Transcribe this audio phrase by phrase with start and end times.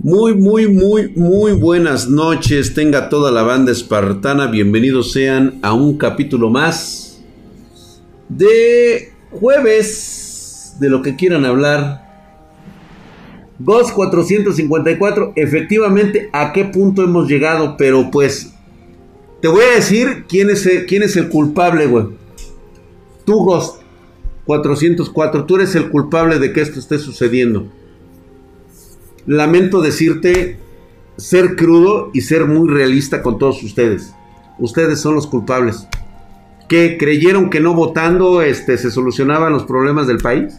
[0.00, 2.72] Muy, muy, muy, muy buenas noches.
[2.72, 4.46] Tenga toda la banda espartana.
[4.46, 7.20] Bienvenidos sean a un capítulo más
[8.28, 12.06] de jueves de lo que quieran hablar.
[13.58, 15.32] Ghost 454.
[15.34, 17.76] Efectivamente, ¿a qué punto hemos llegado?
[17.76, 18.54] Pero pues,
[19.42, 22.06] te voy a decir quién es el, quién es el culpable, güey.
[23.24, 23.82] Tú, Ghost
[24.44, 25.44] 404.
[25.44, 27.66] Tú eres el culpable de que esto esté sucediendo
[29.28, 30.56] lamento decirte
[31.18, 34.14] ser crudo y ser muy realista con todos ustedes.
[34.58, 35.86] Ustedes son los culpables.
[36.66, 40.58] Creyeron que no votando este, se solucionaban los problemas del país.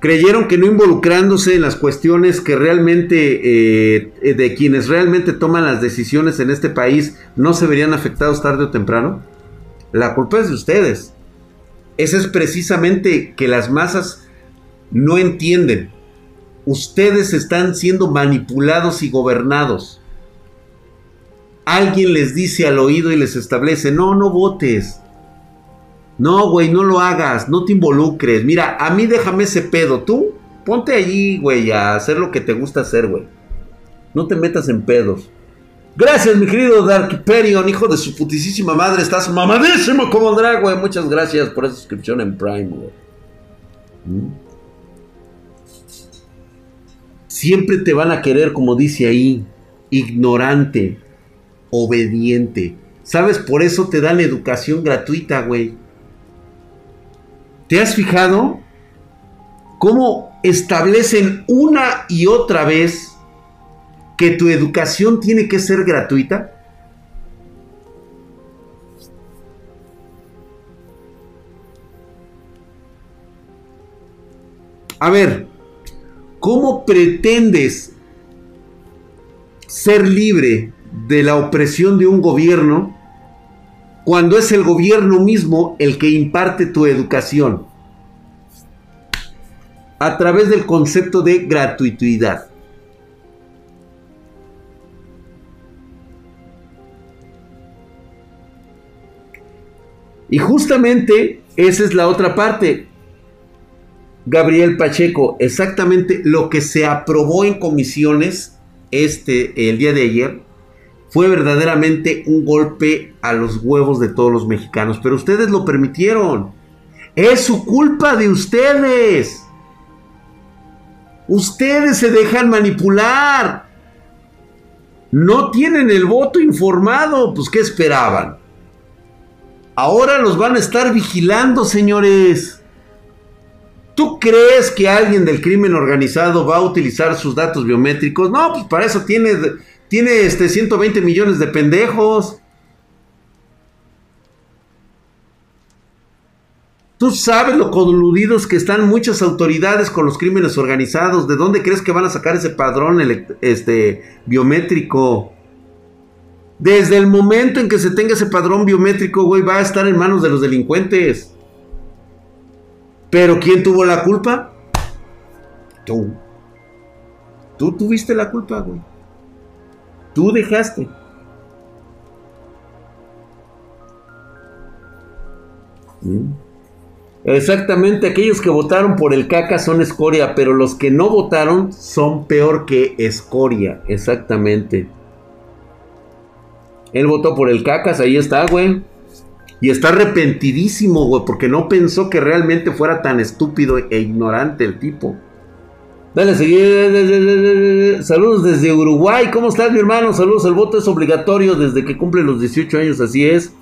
[0.00, 5.80] Creyeron que no involucrándose en las cuestiones que realmente, eh, de quienes realmente toman las
[5.80, 9.22] decisiones en este país, no se verían afectados tarde o temprano.
[9.92, 11.14] La culpa es de ustedes.
[11.96, 14.28] Esa es precisamente que las masas
[14.90, 15.90] no entienden
[16.64, 20.00] ustedes están siendo manipulados y gobernados.
[21.64, 25.00] Alguien les dice al oído y les establece, no, no votes.
[26.18, 28.44] No, güey, no lo hagas, no te involucres.
[28.44, 30.02] Mira, a mí déjame ese pedo.
[30.02, 33.26] Tú, ponte allí, güey, a hacer lo que te gusta hacer, güey.
[34.14, 35.30] No te metas en pedos.
[35.96, 39.02] Gracias, mi querido Dark Perion, hijo de su putísima madre.
[39.02, 40.76] Estás mamadísimo como drag, güey.
[40.76, 42.90] Muchas gracias por esa suscripción en Prime, güey.
[44.06, 44.41] ¿Mm?
[47.32, 49.46] Siempre te van a querer, como dice ahí,
[49.88, 50.98] ignorante,
[51.70, 52.76] obediente.
[53.04, 53.38] ¿Sabes?
[53.38, 55.74] Por eso te dan educación gratuita, güey.
[57.68, 58.60] ¿Te has fijado
[59.78, 63.16] cómo establecen una y otra vez
[64.18, 66.62] que tu educación tiene que ser gratuita?
[75.00, 75.51] A ver,
[76.42, 77.94] ¿Cómo pretendes
[79.68, 80.72] ser libre
[81.06, 82.98] de la opresión de un gobierno
[84.04, 87.64] cuando es el gobierno mismo el que imparte tu educación?
[90.00, 92.50] A través del concepto de gratuidad.
[100.28, 102.91] Y justamente esa es la otra parte.
[104.24, 108.58] Gabriel Pacheco, exactamente lo que se aprobó en comisiones
[108.90, 110.42] este el día de ayer
[111.12, 116.52] fue verdaderamente un golpe a los huevos de todos los mexicanos, pero ustedes lo permitieron.
[117.14, 119.44] Es su culpa de ustedes.
[121.28, 123.66] Ustedes se dejan manipular.
[125.10, 128.38] No tienen el voto informado, pues ¿qué esperaban?
[129.74, 132.61] Ahora los van a estar vigilando, señores.
[133.94, 138.30] ¿Tú crees que alguien del crimen organizado va a utilizar sus datos biométricos?
[138.30, 139.32] No, pues para eso tiene,
[139.88, 142.38] tiene este 120 millones de pendejos.
[146.96, 151.26] Tú sabes lo coludidos que están muchas autoridades con los crímenes organizados.
[151.26, 153.00] ¿De dónde crees que van a sacar ese padrón
[153.40, 155.32] este, biométrico?
[156.60, 159.98] Desde el momento en que se tenga ese padrón biométrico, güey, va a estar en
[159.98, 161.34] manos de los delincuentes.
[163.12, 164.52] Pero ¿quién tuvo la culpa?
[165.84, 166.14] Tú.
[167.58, 168.80] Tú tuviste la culpa, güey.
[170.14, 170.88] Tú dejaste.
[176.00, 176.30] ¿Mm?
[177.24, 182.26] Exactamente, aquellos que votaron por el caca son escoria, pero los que no votaron son
[182.26, 184.88] peor que escoria, exactamente.
[186.94, 188.82] Él votó por el cacas, ahí está, güey.
[189.62, 194.80] Y está arrepentidísimo, güey, porque no pensó que realmente fuera tan estúpido e ignorante el
[194.80, 195.16] tipo.
[196.16, 198.02] Dale, seguir.
[198.02, 199.30] Saludos desde Uruguay.
[199.32, 200.12] ¿Cómo estás, mi hermano?
[200.12, 200.44] Saludos.
[200.46, 203.54] El voto es obligatorio desde que cumple los 18 años, así es.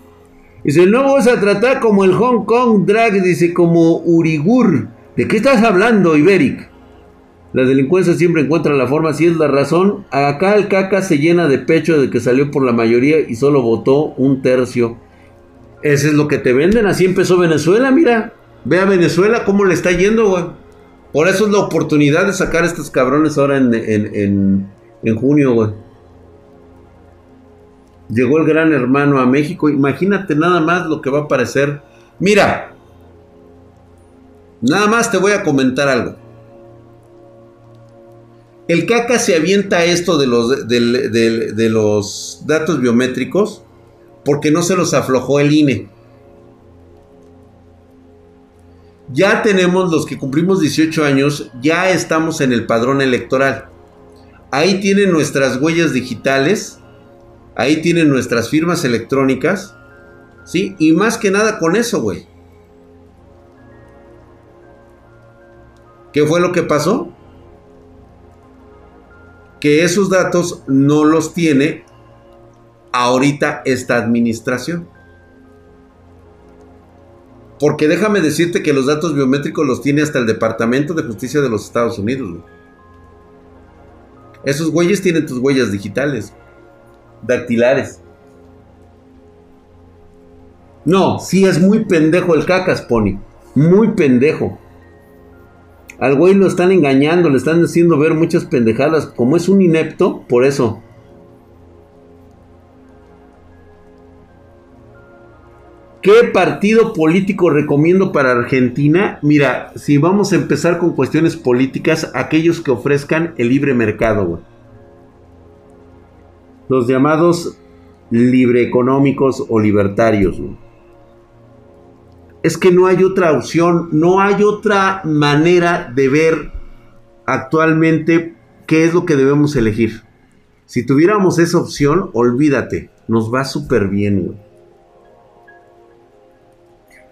[0.65, 4.89] Dice, no vas a tratar como el Hong Kong Drag, dice, como Urigur.
[5.19, 6.71] ¿De qué estás hablando, Iberic?
[7.53, 10.07] La delincuencia siempre encuentra la forma, si es la razón.
[10.11, 13.61] Acá el caca se llena de pecho de que salió por la mayoría y solo
[13.61, 14.97] votó un tercio.
[15.83, 16.87] Ese es lo que te venden.
[16.87, 18.35] Así empezó Venezuela, mira.
[18.65, 20.45] Ve a Venezuela cómo le está yendo, güey.
[21.13, 23.75] Por eso es la oportunidad de sacar a estos cabrones ahora en,
[25.03, 25.71] en, junio, güey.
[28.11, 29.69] Llegó el gran hermano a México.
[29.69, 31.81] Imagínate nada más lo que va a aparecer.
[32.19, 32.75] Mira.
[34.61, 36.17] Nada más te voy a comentar algo.
[38.69, 43.65] El caca se avienta esto de los, de los datos biométricos
[44.25, 45.89] porque no se los aflojó el INE.
[49.13, 53.71] Ya tenemos los que cumplimos 18 años, ya estamos en el padrón electoral.
[54.51, 56.79] Ahí tienen nuestras huellas digitales.
[57.55, 59.77] Ahí tienen nuestras firmas electrónicas.
[60.45, 60.75] ¿Sí?
[60.79, 62.27] Y más que nada con eso, güey.
[66.13, 67.13] ¿Qué fue lo que pasó?
[69.61, 71.85] Que esos datos no los tiene
[72.93, 74.89] ahorita esta administración.
[77.59, 81.51] Porque déjame decirte que los datos biométricos los tiene hasta el Departamento de Justicia de
[81.51, 82.39] los Estados Unidos.
[84.45, 86.33] Esos güeyes tienen tus huellas digitales,
[87.23, 88.01] dactilares.
[90.87, 93.19] No, sí es muy pendejo el cacas, Pony.
[93.55, 94.59] Muy pendejo.
[95.99, 99.05] Al güey lo están engañando, le están haciendo ver muchas pendejadas.
[99.05, 100.83] Como es un inepto, por eso.
[106.03, 109.19] ¿Qué partido político recomiendo para Argentina?
[109.21, 114.43] Mira, si vamos a empezar con cuestiones políticas, aquellos que ofrezcan el libre mercado, güey.
[116.71, 117.59] Los llamados
[118.09, 120.41] libre económicos o libertarios.
[122.43, 126.53] Es que no hay otra opción, no hay otra manera de ver
[127.27, 128.37] actualmente
[128.67, 130.03] qué es lo que debemos elegir.
[130.65, 134.50] Si tuviéramos esa opción, olvídate, nos va súper bien, güey.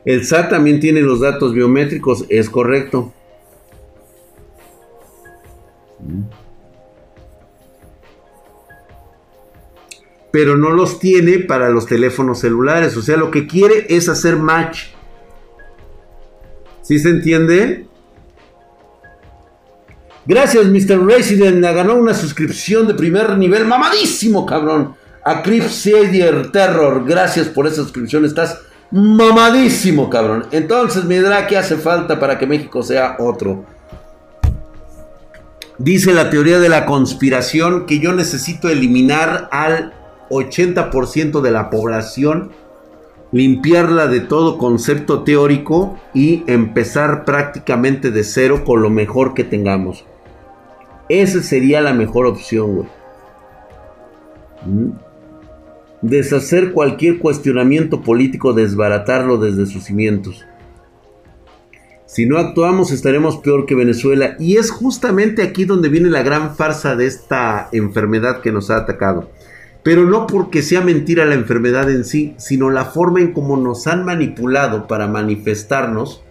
[0.08, 3.12] El SAT también tiene los datos biométricos, es correcto.
[10.32, 12.96] Pero no los tiene para los teléfonos celulares.
[12.96, 14.84] O sea, lo que quiere es hacer match.
[16.80, 17.86] ¿Sí se entiende?
[20.24, 21.04] Gracias, Mr.
[21.04, 21.62] Resident.
[21.62, 23.66] Ganó una suscripción de primer nivel.
[23.66, 24.94] Mamadísimo, cabrón.
[25.22, 25.86] A Crips
[26.50, 27.04] Terror.
[27.04, 28.24] Gracias por esa suscripción.
[28.24, 30.46] Estás mamadísimo, cabrón.
[30.50, 31.16] Entonces, mi
[31.48, 33.64] ¿qué hace falta para que México sea otro?
[35.78, 39.94] Dice la teoría de la conspiración que yo necesito eliminar al
[40.30, 42.50] 80% de la población,
[43.30, 50.04] limpiarla de todo concepto teórico y empezar prácticamente de cero con lo mejor que tengamos.
[51.08, 52.88] Esa sería la mejor opción, güey.
[54.66, 55.07] ¿Mm?
[56.02, 60.44] Deshacer cualquier cuestionamiento político, desbaratarlo desde sus cimientos.
[62.06, 66.56] Si no actuamos estaremos peor que Venezuela y es justamente aquí donde viene la gran
[66.56, 69.30] farsa de esta enfermedad que nos ha atacado.
[69.82, 73.86] Pero no porque sea mentira la enfermedad en sí, sino la forma en cómo nos
[73.86, 76.24] han manipulado para manifestarnos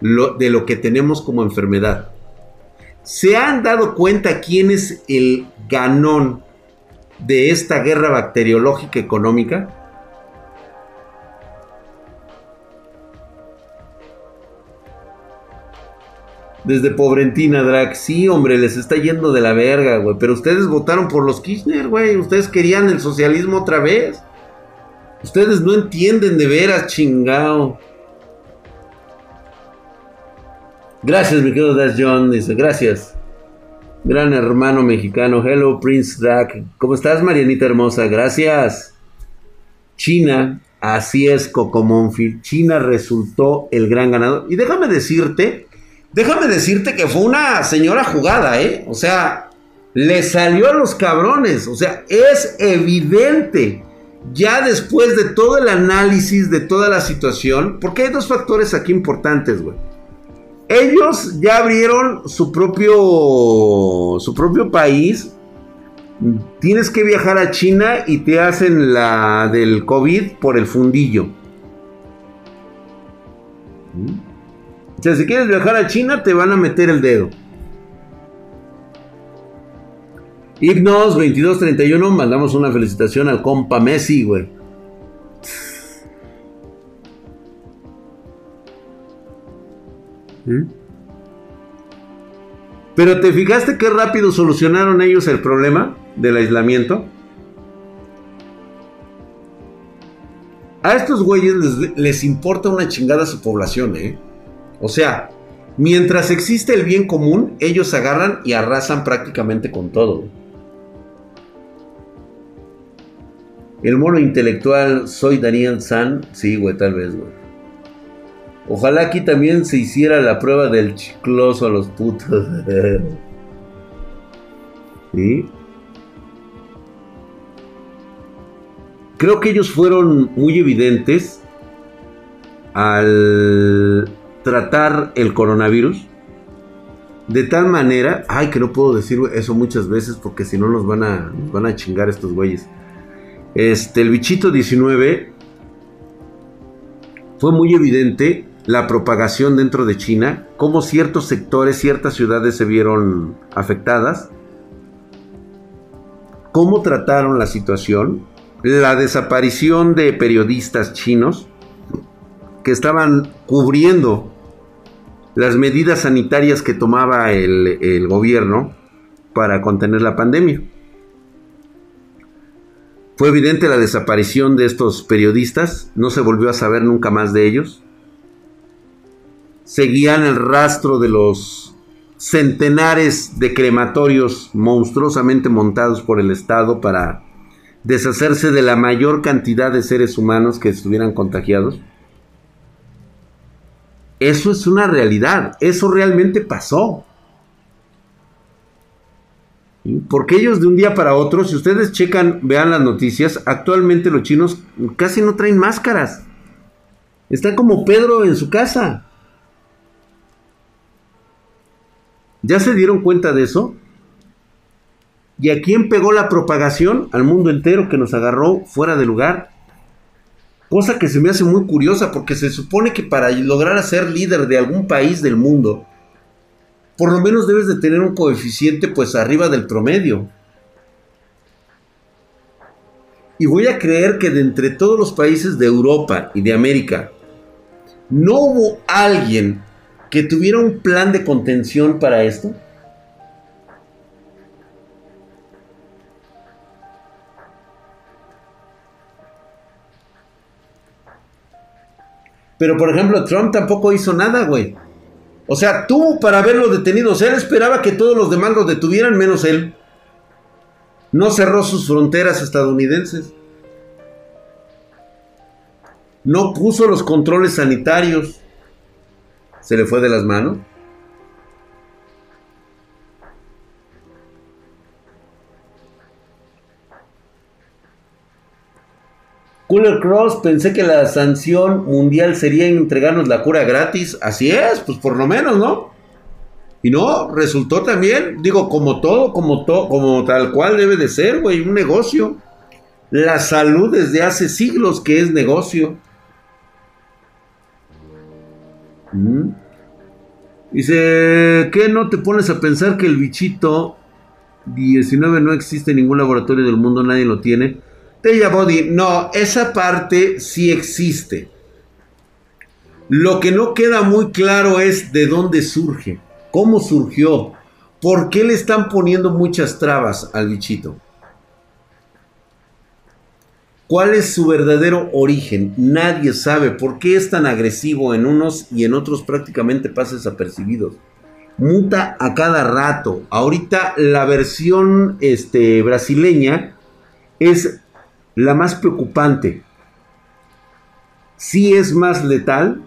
[0.00, 2.10] de lo que tenemos como enfermedad.
[3.02, 6.42] ¿Se han dado cuenta quién es el ganón
[7.26, 9.68] de esta guerra bacteriológica económica?
[16.64, 17.96] Desde Pobrentina, Drag.
[17.96, 20.16] Sí, hombre, les está yendo de la verga, güey.
[20.18, 22.16] Pero ustedes votaron por los Kirchner, güey.
[22.16, 24.22] Ustedes querían el socialismo otra vez.
[25.24, 27.78] Ustedes no entienden de veras, chingao.
[31.02, 32.30] Gracias, mi querido Das John.
[32.30, 33.16] Dice, gracias.
[34.04, 35.46] Gran hermano mexicano.
[35.46, 36.64] Hello, Prince Drag.
[36.78, 38.08] ¿Cómo estás, Marianita hermosa?
[38.08, 38.94] Gracias.
[39.96, 41.86] China, así es, Coco
[42.40, 44.46] China resultó el gran ganador.
[44.50, 45.68] Y déjame decirte,
[46.12, 48.84] déjame decirte que fue una señora jugada, ¿eh?
[48.88, 49.50] O sea,
[49.94, 51.68] le salió a los cabrones.
[51.68, 53.84] O sea, es evidente.
[54.32, 58.90] Ya después de todo el análisis de toda la situación, porque hay dos factores aquí
[58.90, 59.76] importantes, güey.
[60.72, 65.34] Ellos ya abrieron su propio, su propio país.
[66.60, 71.26] Tienes que viajar a China y te hacen la del COVID por el fundillo.
[74.98, 77.28] O sea, si quieres viajar a China, te van a meter el dedo.
[80.60, 84.61] Hipnos 2231, mandamos una felicitación al compa Messi, güey.
[90.44, 90.62] ¿Mm?
[92.94, 97.06] Pero ¿te fijaste qué rápido solucionaron ellos el problema del aislamiento?
[100.82, 101.54] A estos güeyes
[101.96, 104.18] les, importa una chingada su población, ¿eh?
[104.80, 105.30] O sea,
[105.76, 110.24] mientras existe el bien común, ellos agarran y arrasan prácticamente con todo.
[113.82, 117.41] El mono intelectual, soy Daniel San, sí, güey, tal vez, güey.
[118.74, 122.30] Ojalá aquí también se hiciera la prueba del chicloso a los putos.
[125.14, 125.44] ¿Sí?
[129.18, 131.42] Creo que ellos fueron muy evidentes
[132.72, 134.10] al
[134.42, 136.06] tratar el coronavirus.
[137.28, 140.86] De tal manera, ay, que no puedo decir eso muchas veces porque si no nos
[140.86, 142.66] van a, van a chingar estos güeyes.
[143.54, 145.30] Este, el bichito 19
[147.38, 153.36] fue muy evidente la propagación dentro de China, cómo ciertos sectores, ciertas ciudades se vieron
[153.54, 154.30] afectadas,
[156.52, 158.24] cómo trataron la situación,
[158.62, 161.48] la desaparición de periodistas chinos
[162.62, 164.32] que estaban cubriendo
[165.34, 168.74] las medidas sanitarias que tomaba el, gobierno
[169.32, 170.62] para contener la pandemia.
[173.16, 177.46] Fue evidente la desaparición de estos periodistas, no se volvió a saber nunca más de
[177.46, 177.82] ellos.
[179.64, 181.74] Seguían el rastro de los
[182.16, 187.24] centenares de crematorios monstruosamente montados por el Estado para
[187.84, 191.80] deshacerse de la mayor cantidad de seres humanos que estuvieran contagiados.
[194.20, 197.04] Eso es una realidad, eso realmente pasó.
[200.08, 204.22] Porque ellos de un día para otro, si ustedes checan, vean las noticias, actualmente los
[204.22, 204.62] chinos
[204.94, 206.24] casi no traen máscaras.
[207.30, 209.08] Está como Pedro en su casa.
[212.42, 213.74] ¿Ya se dieron cuenta de eso?
[215.40, 217.08] ¿Y a quién pegó la propagación?
[217.12, 219.50] Al mundo entero que nos agarró fuera de lugar.
[220.68, 224.46] Cosa que se me hace muy curiosa porque se supone que para lograr ser líder
[224.46, 225.86] de algún país del mundo,
[226.96, 230.28] por lo menos debes de tener un coeficiente pues arriba del promedio.
[233.38, 237.10] Y voy a creer que de entre todos los países de Europa y de América,
[238.08, 239.62] no hubo alguien
[240.12, 242.54] que tuviera un plan de contención para esto.
[252.58, 254.76] Pero por ejemplo, Trump tampoco hizo nada, güey.
[255.46, 257.14] O sea, tuvo para haberlo detenido.
[257.14, 259.74] Él esperaba que todos los demás lo detuvieran, menos él.
[261.10, 263.32] No cerró sus fronteras estadounidenses.
[266.22, 268.41] No puso los controles sanitarios.
[269.62, 270.58] Se le fue de las manos.
[279.72, 284.18] Cooler Cross, pensé que la sanción mundial sería entregarnos la cura gratis.
[284.20, 285.92] Así es, pues por lo menos, ¿no?
[286.82, 291.40] Y no, resultó también, digo, como todo, como todo, como tal cual debe de ser,
[291.40, 292.36] güey, un negocio.
[293.10, 295.96] La salud desde hace siglos que es negocio.
[300.70, 303.96] Dice, ¿qué no te pones a pensar que el bichito
[304.66, 307.78] 19 no existe en ningún laboratorio del mundo, nadie lo tiene?
[308.22, 311.50] Tella Body, no, esa parte sí existe.
[313.08, 317.52] Lo que no queda muy claro es de dónde surge, cómo surgió,
[318.00, 320.96] por qué le están poniendo muchas trabas al bichito.
[323.92, 325.74] ¿Cuál es su verdadero origen?
[325.76, 330.94] Nadie sabe por qué es tan agresivo en unos y en otros prácticamente pasa desapercibidos.
[331.58, 333.24] Muta a cada rato.
[333.28, 336.74] Ahorita la versión este, brasileña
[337.38, 337.80] es
[338.34, 339.60] la más preocupante,
[341.36, 342.80] sí es más letal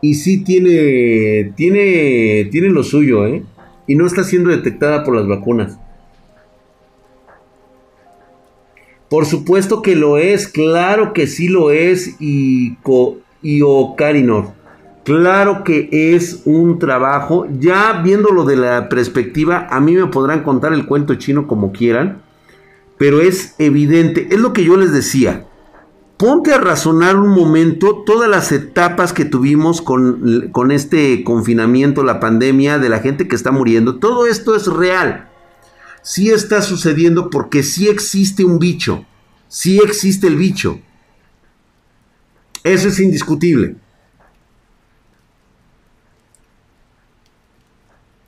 [0.00, 3.42] y sí tiene, tiene, tiene lo suyo, ¿eh?
[3.86, 5.76] Y no está siendo detectada por las vacunas.
[9.08, 12.76] Por supuesto que lo es, claro que sí lo es, y,
[13.42, 14.52] y Ocarinor.
[15.04, 20.74] Claro que es un trabajo, ya viéndolo de la perspectiva, a mí me podrán contar
[20.74, 22.20] el cuento chino como quieran,
[22.98, 25.46] pero es evidente, es lo que yo les decía.
[26.18, 32.20] Ponte a razonar un momento todas las etapas que tuvimos con, con este confinamiento, la
[32.20, 34.00] pandemia, de la gente que está muriendo.
[34.00, 35.27] Todo esto es real.
[36.08, 39.04] Sí está sucediendo porque sí existe un bicho.
[39.46, 40.80] Sí existe el bicho.
[42.64, 43.76] Eso es indiscutible.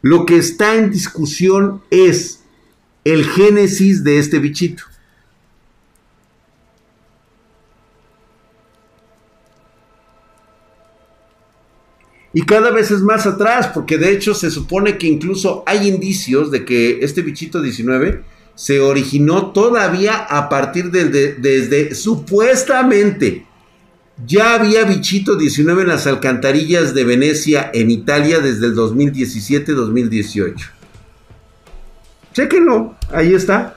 [0.02, 2.42] Lo que está en discusión es
[3.04, 4.82] el génesis de este bichito.
[12.32, 16.50] Y cada vez es más atrás, porque de hecho se supone que incluso hay indicios
[16.50, 18.22] de que este bichito 19
[18.54, 23.46] se originó todavía a partir de, desde supuestamente
[24.26, 30.54] ya había bichito 19 en las alcantarillas de Venecia en Italia desde el 2017-2018.
[32.34, 33.76] Chequenlo, ahí está.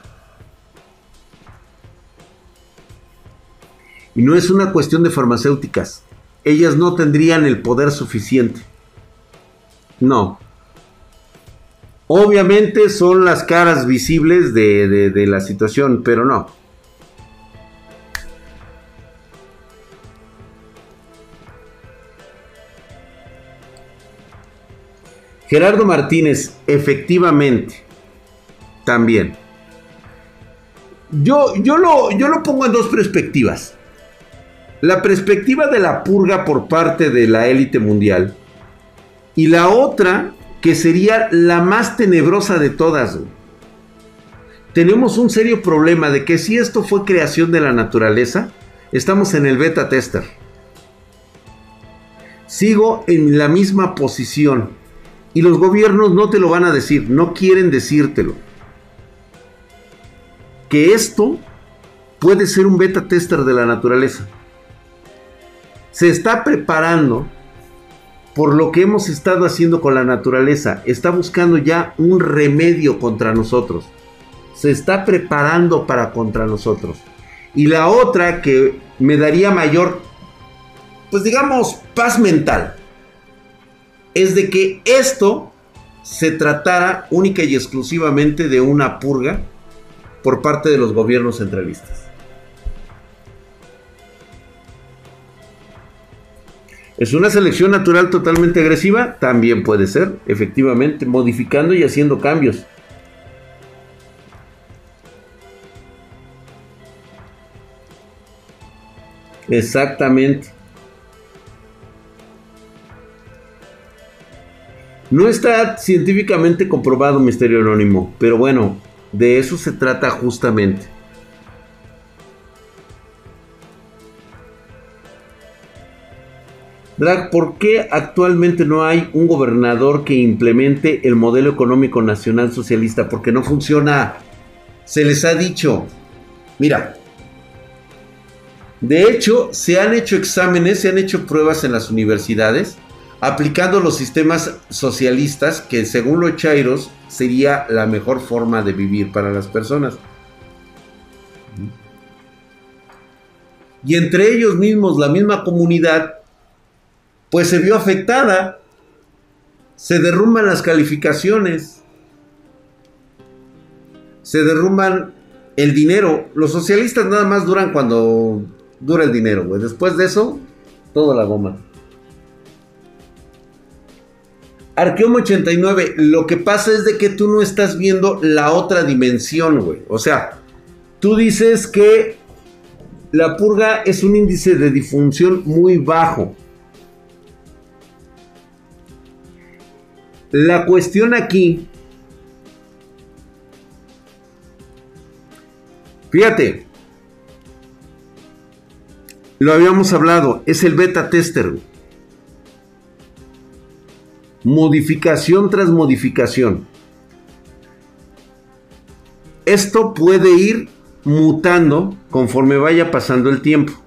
[4.14, 6.02] Y no es una cuestión de farmacéuticas.
[6.44, 8.60] Ellas no tendrían el poder suficiente.
[10.00, 10.38] No.
[12.06, 16.48] Obviamente son las caras visibles de, de la situación, pero no.
[25.54, 27.84] Gerardo Martínez, efectivamente,
[28.84, 29.36] también.
[31.10, 33.74] Yo, yo, lo, yo lo pongo en dos perspectivas.
[34.84, 38.34] La perspectiva de la purga por parte de la élite mundial.
[39.34, 43.18] Y la otra, que sería la más tenebrosa de todas.
[44.74, 48.50] Tenemos un serio problema de que si esto fue creación de la naturaleza,
[48.92, 50.24] estamos en el beta tester.
[52.46, 54.68] Sigo en la misma posición.
[55.32, 58.34] Y los gobiernos no te lo van a decir, no quieren decírtelo
[60.68, 61.38] que esto
[62.18, 64.28] puede ser un beta tester de la naturaleza.
[65.94, 67.24] Se está preparando
[68.34, 70.82] por lo que hemos estado haciendo con la naturaleza.
[70.86, 73.84] Está buscando ya un remedio contra nosotros.
[74.56, 76.98] Se está preparando para contra nosotros.
[77.54, 80.00] Y la otra que me daría mayor,
[81.12, 82.74] pues digamos, paz mental,
[84.14, 85.52] es de que esto
[86.02, 89.42] se tratara única y exclusivamente de una purga
[90.24, 92.03] por parte de los gobiernos centralistas.
[96.96, 99.16] ¿Es una selección natural totalmente agresiva?
[99.18, 102.64] También puede ser, efectivamente, modificando y haciendo cambios.
[109.48, 110.48] Exactamente.
[115.10, 118.78] No está científicamente comprobado Misterio Anónimo, pero bueno,
[119.12, 120.93] de eso se trata justamente.
[127.30, 133.08] ¿Por qué actualmente no hay un gobernador que implemente el modelo económico nacional socialista?
[133.08, 134.16] Porque no funciona.
[134.84, 135.86] Se les ha dicho.
[136.58, 136.96] Mira.
[138.80, 142.76] De hecho, se han hecho exámenes, se han hecho pruebas en las universidades
[143.24, 149.32] aplicando los sistemas socialistas que según los Chairos sería la mejor forma de vivir para
[149.32, 149.94] las personas.
[153.82, 156.16] Y entre ellos mismos, la misma comunidad,
[157.34, 158.60] pues se vio afectada.
[159.74, 161.82] Se derrumban las calificaciones.
[164.22, 165.12] Se derrumban
[165.56, 166.28] el dinero.
[166.36, 168.40] Los socialistas nada más duran cuando
[168.78, 170.38] dura el dinero, Después de eso,
[170.92, 171.56] toda la goma.
[174.76, 179.58] Arqueomo 89, lo que pasa es de que tú no estás viendo la otra dimensión,
[179.58, 179.82] güey.
[179.88, 180.38] O sea,
[181.00, 182.16] tú dices que
[183.10, 186.36] la purga es un índice de difunción muy bajo.
[190.36, 191.68] La cuestión aquí,
[196.10, 196.66] fíjate,
[199.38, 201.54] lo habíamos hablado, es el beta tester.
[204.42, 206.66] Modificación tras modificación.
[209.46, 210.68] Esto puede ir
[211.04, 213.83] mutando conforme vaya pasando el tiempo.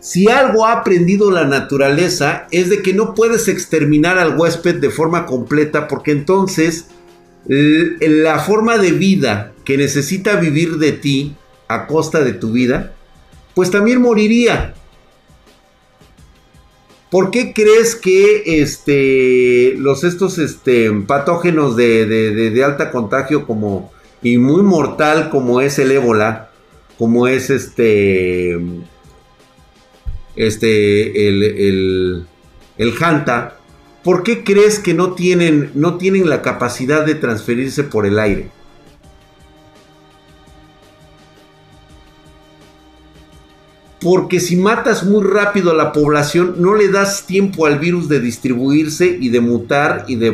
[0.00, 4.90] Si algo ha aprendido la naturaleza es de que no puedes exterminar al huésped de
[4.90, 6.86] forma completa porque entonces
[7.48, 12.94] la forma de vida que necesita vivir de ti a costa de tu vida,
[13.54, 14.74] pues también moriría.
[17.10, 23.90] ¿Por qué crees que este, los estos este, patógenos de, alta contagio como,
[24.22, 26.50] y muy mortal como es el ébola,
[26.98, 28.58] como es este,
[30.38, 32.26] este, el, el,
[32.78, 33.58] el Hanta,
[34.04, 38.48] ¿por qué crees que no tienen, no tienen la capacidad de transferirse por el aire?
[44.00, 48.20] Porque si matas muy rápido a la población, no le das tiempo al virus de
[48.20, 50.32] distribuirse y de mutar y de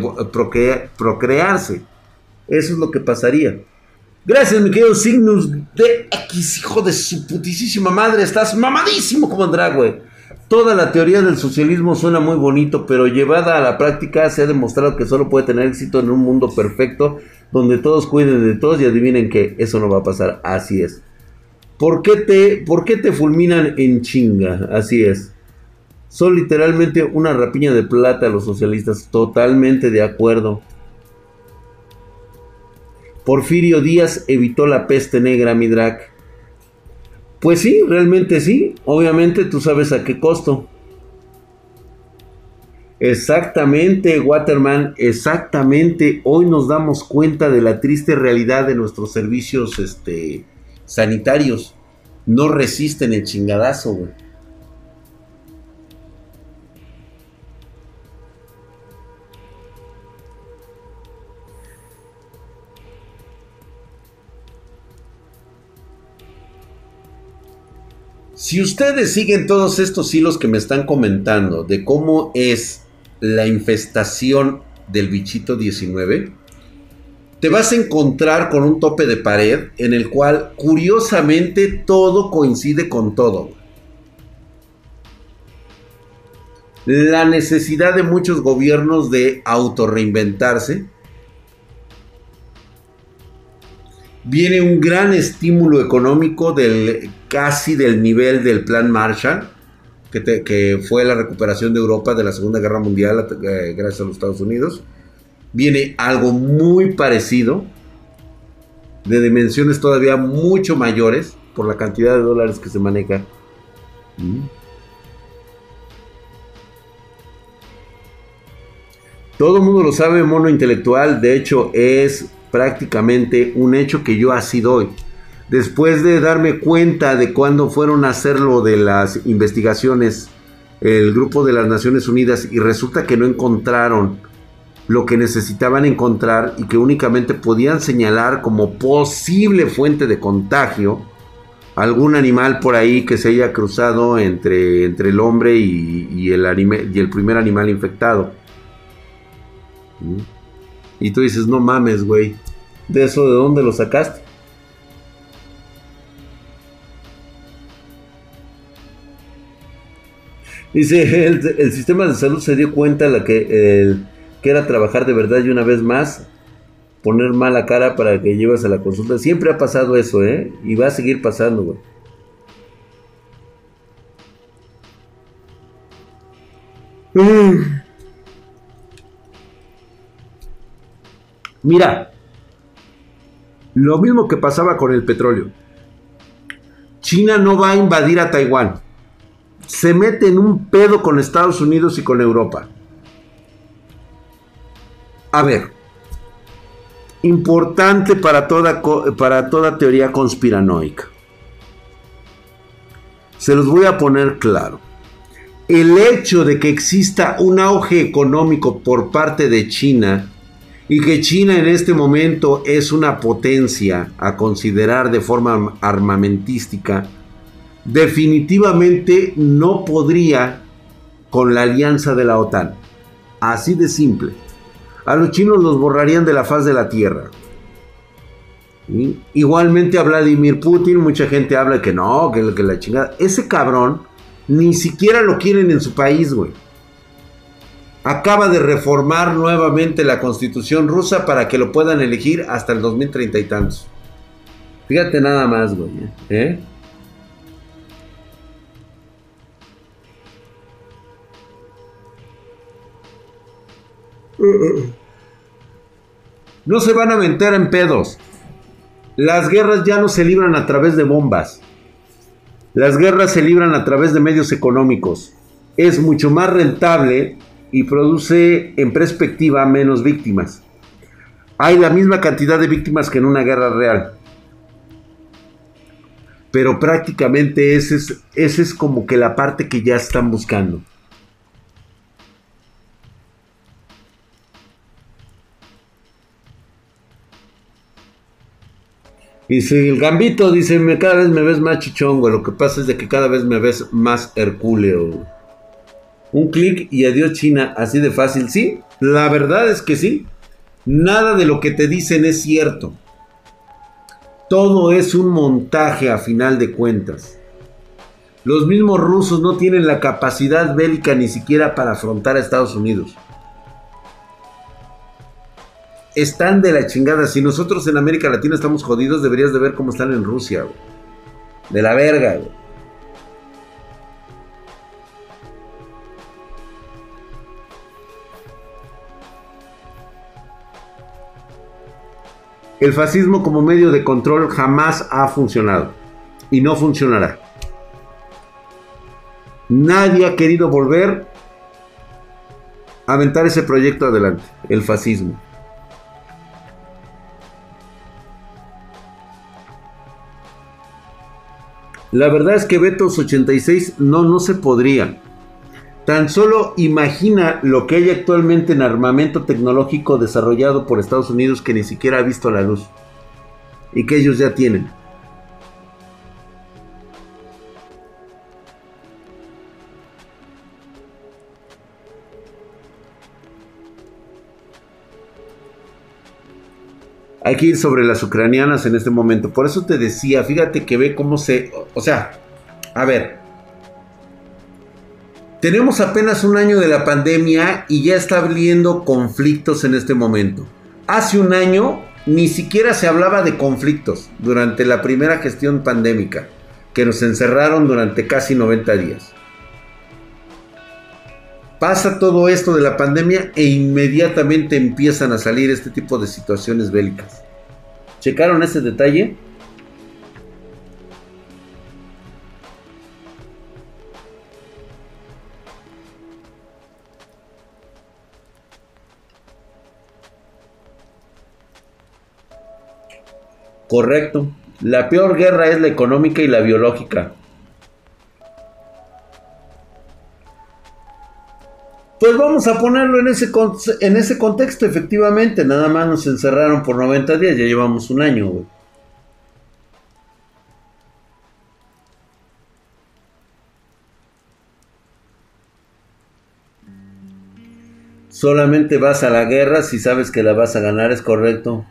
[0.99, 1.81] procrearse.
[2.47, 3.59] Eso es lo que pasaría.
[4.27, 8.23] Gracias, mi querido Signus de X, hijo de su putísima madre.
[8.23, 9.97] Estás mamadísimo como güey.
[10.49, 14.47] Toda la teoría del socialismo suena muy bonito, pero llevada a la práctica se ha
[14.47, 17.19] demostrado que solo puede tener éxito en un mundo perfecto
[17.53, 20.41] donde todos cuiden de todos y adivinen que eso no va a pasar.
[20.43, 21.03] Así es.
[21.79, 24.71] ¿Por qué te, por qué te fulminan en chinga?
[24.73, 25.35] Así es.
[26.09, 29.09] Son literalmente una rapiña de plata los socialistas.
[29.11, 30.63] Totalmente de acuerdo.
[33.25, 36.01] Porfirio Díaz evitó la peste negra, mi drag.
[37.41, 38.75] Pues sí, realmente sí.
[38.85, 40.69] Obviamente tú sabes a qué costo.
[43.01, 46.23] Exactamente, Waterman, exactamente.
[46.25, 50.45] Hoy nos damos cuenta de la triste realidad de nuestros servicios este,
[50.87, 51.75] sanitarios.
[52.25, 54.24] No resisten el chingadazo, güey.
[68.45, 72.83] Si ustedes siguen todos estos hilos que me están comentando de cómo es
[73.21, 76.31] la infestación del bichito 19,
[77.41, 82.91] te vas a encontrar con un tope de pared en el cual curiosamente todo coincide
[82.91, 83.53] con todo.
[86.85, 90.85] La necesidad de muchos gobiernos de autorreinventarse
[94.25, 99.49] viene un gran estímulo económico del casi del nivel del plan Marshall,
[100.11, 104.13] que, fue la recuperación de Europa de la Segunda Guerra Mundial eh, gracias a los
[104.13, 104.83] Estados Unidos.
[105.53, 107.65] Viene algo muy parecido,
[109.05, 113.23] de dimensiones todavía mucho mayores, por la cantidad de dólares que se maneja.
[114.17, 114.43] Mm.
[119.39, 121.21] Todo el mundo lo sabe, mono intelectual.
[121.21, 124.91] De hecho, es prácticamente un hecho que yo así doy.
[125.49, 130.29] Después de darme cuenta de cuándo fueron a hacerlo de las investigaciones
[130.81, 134.19] el grupo de las Naciones Unidas y resulta que no encontraron
[134.87, 141.03] lo que necesitaban encontrar y que únicamente podían señalar como posible fuente de contagio
[141.75, 146.99] algún animal por ahí que se haya cruzado entre, entre el hombre y, el y
[147.01, 148.31] el primer animal infectado.
[149.99, 150.34] ¿Mm?
[151.01, 152.35] Y tú dices, no mames, güey.
[152.89, 154.21] ¿De eso de dónde lo sacaste?
[160.73, 163.97] Dice, el, sistema de salud se dio cuenta que,
[164.43, 166.27] que era trabajar de verdad y una vez más
[167.05, 169.19] poner mala cara para que lleves a la consulta.
[169.19, 170.51] Siempre ha pasado eso, ¿eh?
[170.65, 171.79] Y va a seguir pasando, güey.
[177.15, 177.84] Mm.
[181.65, 182.13] Mira,
[183.75, 185.51] lo mismo que pasaba con el petróleo.
[187.01, 188.81] China no va a invadir a Taiwán.
[189.67, 192.69] Se mete en un pedo con Estados Unidos y con Europa.
[195.33, 195.73] A ver,
[197.23, 198.83] importante para toda,
[199.17, 201.09] para toda teoría conspiranoica.
[203.39, 204.81] Se los voy a poner claro.
[205.67, 210.31] El hecho de que exista un auge económico por parte de China
[210.95, 217.09] y que China en este momento es una potencia a considerar de forma armamentística,
[217.85, 220.63] definitivamente no podría
[221.31, 222.77] con la alianza de la OTAN.
[223.41, 224.35] Así de simple.
[225.05, 227.29] A los chinos los borrarían de la faz de la tierra.
[229.33, 233.17] Igualmente a Vladimir Putin, mucha gente habla que no, que, que la chingada.
[233.19, 234.03] Ese cabrón
[234.47, 236.53] ni siquiera lo quieren en su país, güey
[238.05, 243.39] acaba de reformar nuevamente la constitución rusa para que lo puedan elegir hasta el 2030
[243.39, 243.87] y tantos.
[244.87, 245.91] Fíjate nada más, güey.
[246.29, 246.61] ¿eh?
[256.67, 258.19] No se van a meter en pedos.
[259.17, 261.61] Las guerras ya no se libran a través de bombas.
[262.75, 265.33] Las guerras se libran a través de medios económicos.
[265.77, 267.39] Es mucho más rentable
[267.75, 270.63] y produce en perspectiva menos víctimas.
[271.59, 274.13] Hay la misma cantidad de víctimas que en una guerra real.
[276.53, 280.83] Pero prácticamente esa es, ese es como que la parte que ya están buscando.
[289.49, 292.97] Si el gambito dice, cada vez me ves más chichongo, lo que pasa es de
[292.97, 295.34] que cada vez me ves más hercúleo.
[296.35, 298.51] Un clic y adiós China, así de fácil.
[298.51, 300.27] Sí, la verdad es que sí.
[300.85, 302.93] Nada de lo que te dicen es cierto.
[304.51, 307.39] Todo es un montaje a final de cuentas.
[308.43, 313.15] Los mismos rusos no tienen la capacidad bélica ni siquiera para afrontar a Estados Unidos.
[316.17, 317.29] Están de la chingada.
[317.29, 320.67] Si nosotros en América Latina estamos jodidos, deberías de ver cómo están en Rusia.
[321.71, 322.39] De la verga.
[322.39, 322.64] Güey.
[332.81, 335.93] El fascismo como medio de control jamás ha funcionado
[336.51, 337.39] y no funcionará.
[339.69, 341.27] Nadie ha querido volver
[343.07, 345.39] aventar ese proyecto adelante, el fascismo.
[352.13, 355.21] La verdad es que Betos 86 no, no se podría.
[356.05, 361.73] Tan solo imagina lo que hay actualmente en armamento tecnológico desarrollado por Estados Unidos que
[361.73, 362.87] ni siquiera ha visto la luz.
[363.95, 364.91] Y que ellos ya tienen.
[377.47, 379.51] Hay que ir sobre las ucranianas en este momento.
[379.51, 381.73] Por eso te decía, fíjate que ve cómo se...
[381.95, 382.33] O sea,
[382.95, 383.44] a ver.
[385.65, 390.67] Tenemos apenas un año de la pandemia y ya está habiendo conflictos en este momento.
[391.07, 396.49] Hace un año ni siquiera se hablaba de conflictos durante la primera gestión pandémica,
[396.93, 399.33] que nos encerraron durante casi 90 días.
[401.81, 406.91] Pasa todo esto de la pandemia e inmediatamente empiezan a salir este tipo de situaciones
[406.91, 407.43] bélicas.
[408.21, 409.39] ¿Checaron ese detalle?
[423.89, 424.49] Correcto.
[424.81, 427.33] La peor guerra es la económica y la biológica.
[432.19, 433.51] Pues vamos a ponerlo en ese,
[434.01, 435.65] en ese contexto, efectivamente.
[435.65, 438.65] Nada más nos encerraron por 90 días, ya llevamos un año, güey.
[448.31, 451.85] Solamente vas a la guerra si sabes que la vas a ganar, es correcto.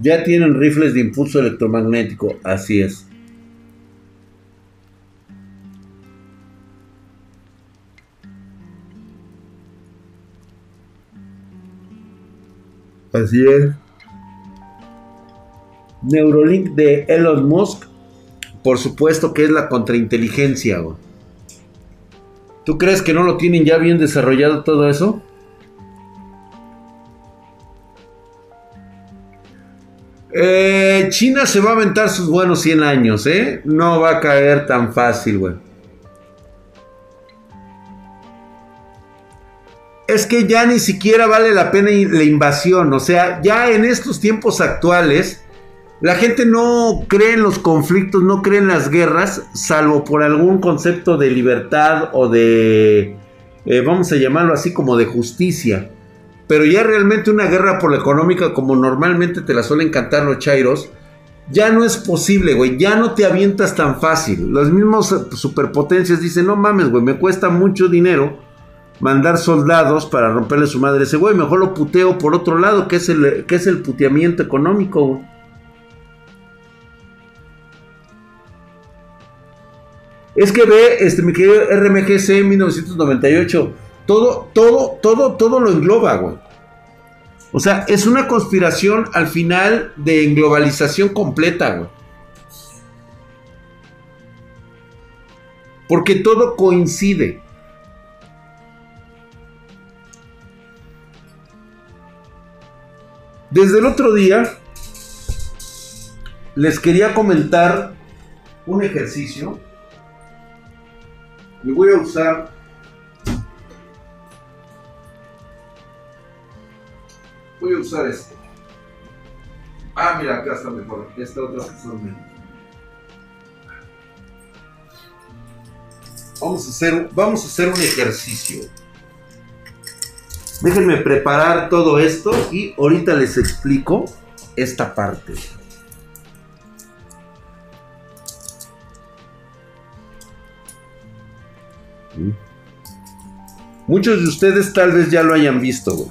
[0.00, 3.08] Ya tienen rifles de impulso electromagnético, así es.
[13.12, 13.72] Así es.
[16.02, 17.86] Neurolink de Elon Musk.
[18.62, 20.80] Por supuesto que es la contrainteligencia.
[22.64, 25.22] ¿Tú crees que no lo tienen ya bien desarrollado todo eso?
[30.32, 33.62] Eh, China se va a aventar sus buenos 100 años, ¿eh?
[33.64, 35.54] No va a caer tan fácil, güey.
[40.08, 42.92] es que ya ni siquiera vale la pena la invasión.
[42.92, 45.44] O sea, ya en estos tiempos actuales,
[46.00, 50.60] la gente no cree en los conflictos, no cree en las guerras, salvo por algún
[50.60, 53.16] concepto de libertad o de,
[53.66, 55.90] eh, vamos a llamarlo así, como de justicia.
[56.48, 60.38] Pero ya realmente una guerra por la económica, como normalmente te la suelen cantar los
[60.38, 60.90] chairos,
[61.50, 62.78] ya no es posible, güey.
[62.78, 64.48] Ya no te avientas tan fácil.
[64.50, 68.38] Los mismos superpotencias dicen, no mames, güey, me cuesta mucho dinero
[69.00, 71.36] mandar soldados para romperle su madre ese güey.
[71.36, 75.22] Mejor lo puteo por otro lado, que es el, que es el puteamiento económico,
[80.38, 83.72] Es que ve, este, mi querido RMGC 1998,
[84.08, 86.38] todo, todo, todo, todo lo engloba, güey.
[87.52, 91.90] O sea, es una conspiración al final de globalización completa, güey.
[95.90, 97.42] Porque todo coincide.
[103.50, 104.54] Desde el otro día
[106.54, 107.92] les quería comentar
[108.64, 109.60] un ejercicio.
[111.62, 112.57] Me voy a usar
[117.60, 118.34] voy a usar este.
[119.94, 121.10] Ah, mira, acá está mejor.
[121.16, 122.16] Esta otra persona.
[126.40, 128.68] Vamos a hacer, vamos a hacer un ejercicio.
[130.62, 134.04] Déjenme preparar todo esto y ahorita les explico
[134.56, 135.34] esta parte.
[143.86, 146.10] Muchos de ustedes tal vez ya lo hayan visto.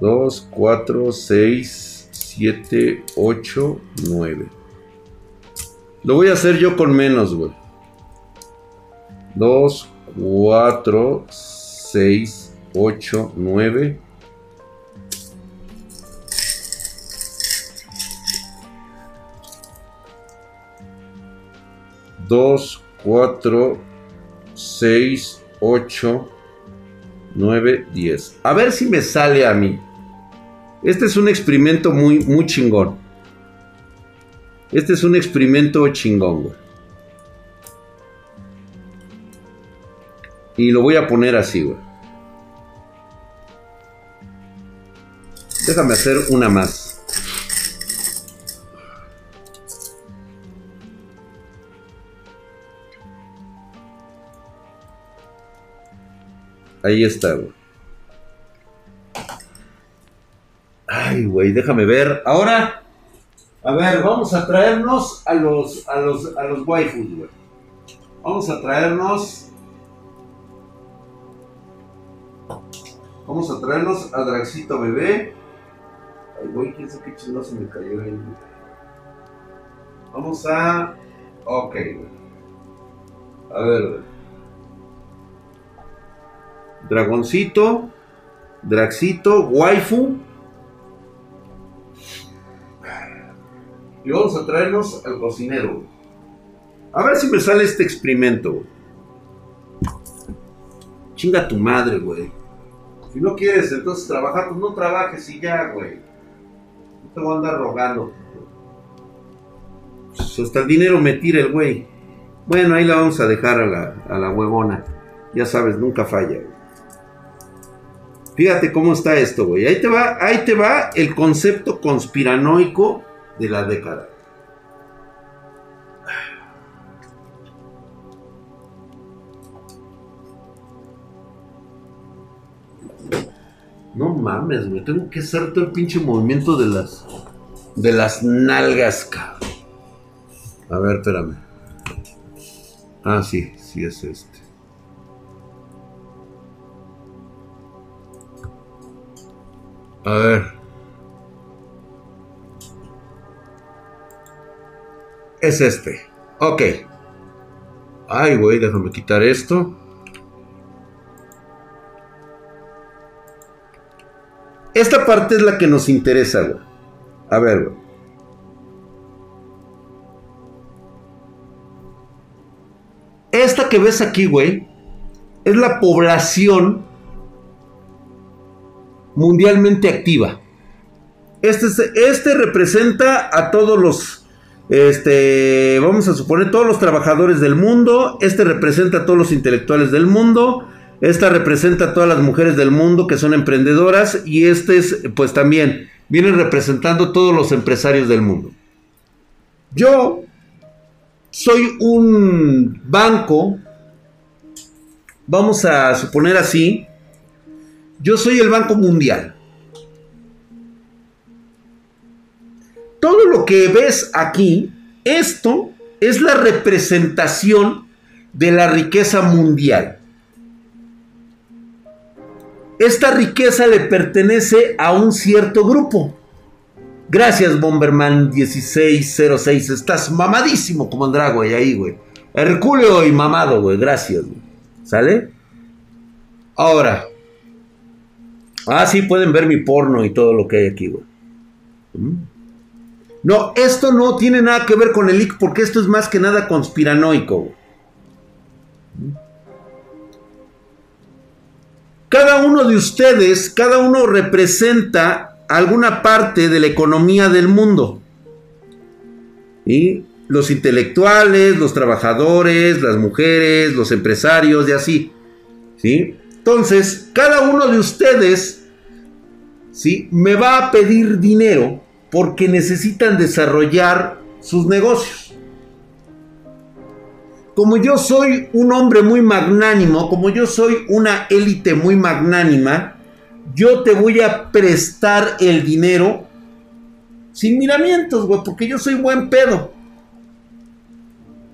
[0.00, 4.48] 2, 4, 6, 7, 8, 9.
[6.04, 7.52] Lo voy a hacer yo con menos, güey.
[9.34, 14.00] 2, 4, 6, 8, 9.
[22.30, 23.78] Dos, cuatro,
[24.54, 26.30] seis, ocho,
[27.34, 28.38] nueve, diez.
[28.44, 29.80] A ver si me sale a mí.
[30.82, 32.96] Este es un experimento muy, muy chingón.
[34.72, 36.54] Este es un experimento chingón, güey.
[40.56, 41.76] Y lo voy a poner así, güey.
[45.66, 47.02] Déjame hacer una más.
[56.82, 57.59] Ahí está, güey.
[60.92, 62.20] Ay, güey, déjame ver.
[62.26, 62.82] Ahora,
[63.62, 67.30] a ver, vamos a traernos a los, a los, a los waifus, güey.
[68.24, 69.52] Vamos a traernos.
[73.24, 75.32] Vamos a traernos a Draxito Bebé.
[76.42, 78.18] Ay, güey, quién sabe qué chingado se me cayó ahí.
[80.12, 80.96] Vamos a.
[81.44, 82.08] Ok, güey.
[83.54, 84.00] A ver, güey.
[86.88, 87.90] Dragoncito,
[88.64, 90.29] Draxito, Waifu.
[94.04, 95.84] Y vamos a traernos al cocinero.
[96.92, 98.62] A ver si me sale este experimento.
[101.14, 102.32] Chinga tu madre, güey.
[103.12, 105.96] Si no quieres entonces trabajar, pues no trabajes y ya, güey.
[105.96, 108.12] No te voy a andar rogando.
[110.16, 111.86] Pues hasta el dinero me tira el güey.
[112.46, 114.84] Bueno, ahí la vamos a dejar a la, a la huevona.
[115.34, 116.60] Ya sabes, nunca falla, güey.
[118.36, 119.66] Fíjate cómo está esto, güey.
[119.66, 123.04] Ahí te va, ahí te va el concepto conspiranoico
[123.40, 124.08] de la década.
[133.94, 134.84] No mames, güey.
[134.84, 137.06] Tengo que hacer todo el pinche movimiento de las.
[137.76, 139.50] De las nalgas, cabrón.
[140.68, 141.36] A ver, espérame.
[143.02, 144.38] Ah, sí, sí es este.
[150.04, 150.59] A ver.
[155.40, 156.00] Es este.
[156.38, 156.62] Ok.
[158.08, 159.76] Ay, güey, déjame quitar esto.
[164.74, 166.60] Esta parte es la que nos interesa, güey.
[167.30, 167.80] A ver, güey.
[173.32, 174.68] Esta que ves aquí, güey,
[175.44, 176.84] es la población
[179.14, 180.40] mundialmente activa.
[181.42, 184.19] Este, este representa a todos los,
[184.70, 188.18] este, vamos a suponer, todos los trabajadores del mundo.
[188.20, 190.68] Este representa a todos los intelectuales del mundo.
[191.00, 194.22] Esta representa a todas las mujeres del mundo que son emprendedoras.
[194.24, 198.52] Y este es, pues también, vienen representando todos los empresarios del mundo.
[199.74, 200.22] Yo
[201.30, 203.58] soy un banco,
[205.26, 206.86] vamos a suponer así,
[208.00, 209.36] yo soy el Banco Mundial.
[213.00, 214.72] Todo lo que ves aquí,
[215.04, 217.86] esto es la representación
[218.32, 219.98] de la riqueza mundial.
[222.78, 226.16] Esta riqueza le pertenece a un cierto grupo.
[227.08, 229.70] Gracias, Bomberman 1606.
[229.70, 231.96] Estás mamadísimo como el Drago ahí, güey.
[232.32, 233.76] Herculeo y mamado, güey.
[233.76, 234.40] Gracias, güey.
[234.84, 235.30] ¿Sale?
[236.54, 237.04] Ahora,
[238.66, 241.04] Ah, sí, pueden ver mi porno y todo lo que hay aquí, güey.
[241.94, 242.14] Mm.
[243.22, 246.18] No, esto no tiene nada que ver con el leak porque esto es más que
[246.18, 247.52] nada conspiranoico.
[252.08, 258.00] Cada uno de ustedes, cada uno representa alguna parte de la economía del mundo.
[259.66, 265.12] Y los intelectuales, los trabajadores, las mujeres, los empresarios y así.
[265.76, 266.16] ¿Sí?
[266.38, 268.64] Entonces, cada uno de ustedes,
[269.72, 270.08] ¿sí?
[270.10, 275.34] Me va a pedir dinero porque necesitan desarrollar sus negocios.
[277.54, 282.96] Como yo soy un hombre muy magnánimo, como yo soy una élite muy magnánima,
[283.54, 286.26] yo te voy a prestar el dinero
[287.32, 289.72] sin miramientos, güey, porque yo soy buen pedo.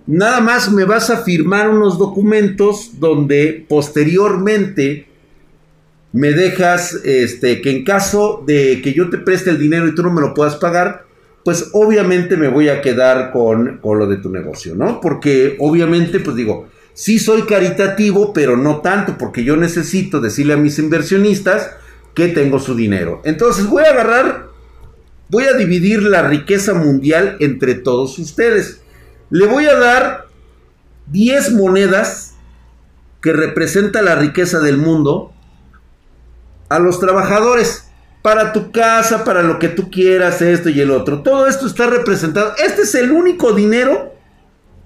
[0.06, 5.08] Nada más me vas a firmar unos documentos donde posteriormente
[6.12, 10.02] me dejas este, que en caso de que yo te preste el dinero y tú
[10.02, 11.04] no me lo puedas pagar,
[11.44, 15.00] pues obviamente me voy a quedar con, con lo de tu negocio, ¿no?
[15.00, 20.56] Porque obviamente, pues digo, sí soy caritativo, pero no tanto, porque yo necesito decirle a
[20.56, 21.70] mis inversionistas
[22.14, 23.20] que tengo su dinero.
[23.24, 24.48] Entonces voy a agarrar,
[25.28, 28.80] voy a dividir la riqueza mundial entre todos ustedes.
[29.30, 30.26] Le voy a dar
[31.12, 32.34] 10 monedas
[33.20, 35.32] que representa la riqueza del mundo
[36.68, 37.90] a los trabajadores.
[38.22, 41.22] Para tu casa, para lo que tú quieras, esto y el otro.
[41.22, 42.54] Todo esto está representado.
[42.58, 44.14] Este es el único dinero.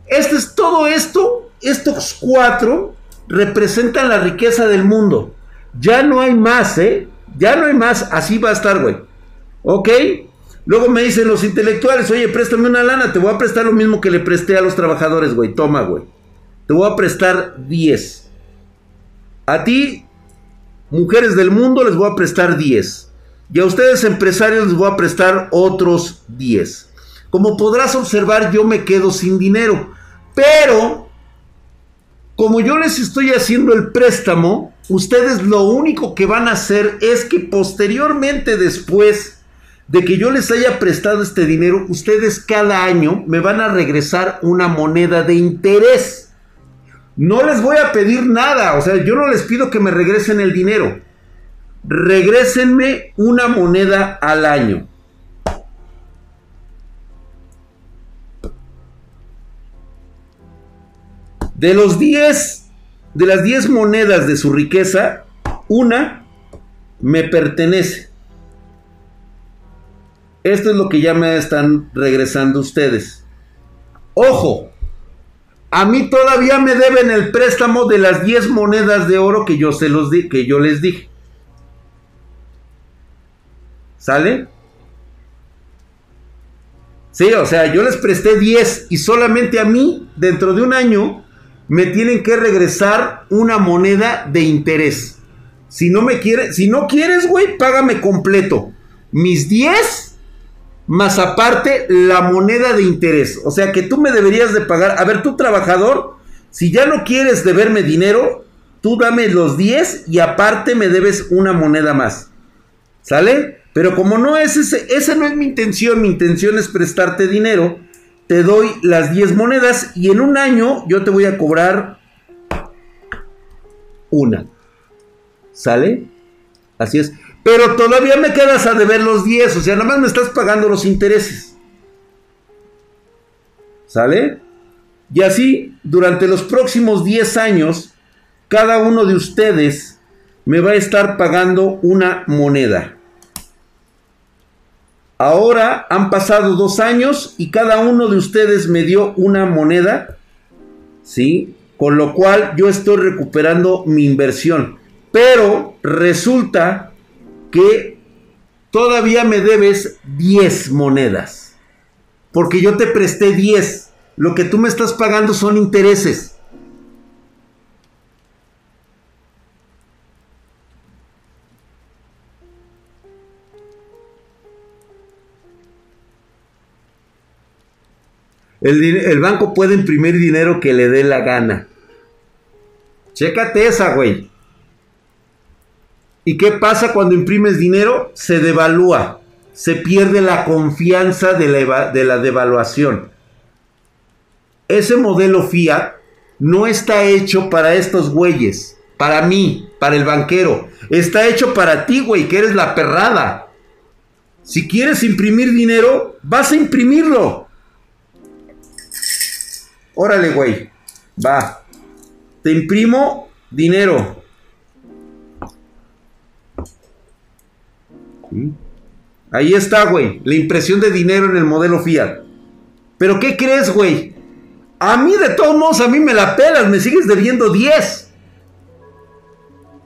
[0.07, 1.51] Este es todo esto.
[1.63, 2.95] Estos cuatro
[3.29, 5.35] representan la riqueza del mundo.
[5.79, 7.09] Ya no hay más, ¿eh?
[7.39, 8.09] Ya no hay más.
[8.13, 8.97] Así va a estar, güey.
[9.63, 9.89] ¿Ok?
[10.67, 14.01] Luego me dicen los intelectuales, oye, préstame una lana, te voy a prestar lo mismo
[14.01, 15.55] que le presté a los trabajadores, güey.
[15.55, 16.05] Toma, güey.
[16.67, 18.31] Te voy a prestar 10.
[19.47, 20.07] A ti,
[20.91, 23.09] mujeres del mundo, les voy a prestar 10.
[23.53, 26.89] Y a ustedes, empresarios, les voy a prestar otros 10.
[27.31, 29.93] Como podrás observar, yo me quedo sin dinero.
[30.35, 31.09] Pero,
[32.37, 37.25] como yo les estoy haciendo el préstamo, ustedes lo único que van a hacer es
[37.25, 39.39] que posteriormente, después
[39.89, 44.39] de que yo les haya prestado este dinero, ustedes cada año me van a regresar
[44.43, 46.30] una moneda de interés.
[47.21, 50.41] No les voy a pedir nada, o sea, yo no les pido que me regresen
[50.41, 51.01] el dinero.
[51.87, 54.89] Regrésenme una moneda al año.
[61.57, 62.71] De los 10,
[63.13, 65.25] de las 10 monedas de su riqueza,
[65.69, 66.25] una
[67.01, 68.09] me pertenece.
[70.43, 73.27] Esto es lo que ya me están regresando ustedes.
[74.15, 74.70] Ojo,
[75.71, 79.73] a mí todavía me deben el préstamo de las 10 monedas de oro que yo,
[79.73, 81.09] se los di, que yo les dije.
[83.99, 84.49] ¿Sale?
[87.13, 91.25] Sí, o sea, yo les presté 10 y solamente a mí, dentro de un año,
[91.69, 95.19] me tienen que regresar una moneda de interés.
[95.69, 98.73] Si no me quieres, si no quieres, güey, págame completo.
[99.13, 100.10] Mis 10
[100.91, 103.41] más aparte la moneda de interés.
[103.45, 104.97] O sea que tú me deberías de pagar.
[104.99, 106.17] A ver, tú trabajador,
[106.51, 108.45] si ya no quieres deberme dinero,
[108.81, 112.33] tú dame los 10 y aparte me debes una moneda más.
[113.03, 113.61] ¿Sale?
[113.73, 117.79] Pero como no es ese, esa no es mi intención, mi intención es prestarte dinero,
[118.27, 122.01] te doy las 10 monedas y en un año yo te voy a cobrar
[124.11, 124.45] una.
[125.53, 126.09] ¿Sale?
[126.79, 127.13] Así es.
[127.43, 130.69] Pero todavía me quedas a deber los 10, o sea, nada más me estás pagando
[130.69, 131.57] los intereses.
[133.87, 134.39] ¿Sale?
[135.13, 137.95] Y así, durante los próximos 10 años,
[138.49, 139.99] cada uno de ustedes
[140.45, 142.97] me va a estar pagando una moneda.
[145.19, 150.17] Ahora han pasado dos años y cada uno de ustedes me dio una moneda,
[151.03, 151.55] ¿sí?
[151.77, 154.79] Con lo cual yo estoy recuperando mi inversión.
[155.13, 156.90] Pero resulta
[157.51, 157.99] que
[158.71, 161.57] todavía me debes 10 monedas.
[162.33, 163.91] Porque yo te presté 10.
[164.17, 166.37] Lo que tú me estás pagando son intereses.
[178.61, 181.67] El, banco puede imprimir dinero que le dé la gana.
[183.15, 184.30] Chécate esa, güey.
[186.25, 188.13] ¿Y qué pasa cuando imprimes dinero?
[188.15, 189.21] Se devalúa,
[189.53, 193.11] se pierde la confianza de la, de la devaluación.
[194.69, 195.95] Ese modelo fiat
[196.39, 200.69] no está hecho para estos güeyes, para mí, para el banquero.
[200.91, 203.49] Está hecho para ti, güey, que eres la perrada.
[204.43, 207.49] Si quieres imprimir dinero, vas a imprimirlo.
[209.95, 210.71] Órale, güey.
[211.25, 211.63] Va.
[212.43, 214.20] Te imprimo dinero.
[219.31, 220.21] Ahí está, güey.
[220.25, 222.21] La impresión de dinero en el modelo Fiat.
[222.99, 224.15] Pero ¿qué crees, güey?
[224.79, 228.13] A mí de todos modos, a mí me la pelas, me sigues debiendo 10.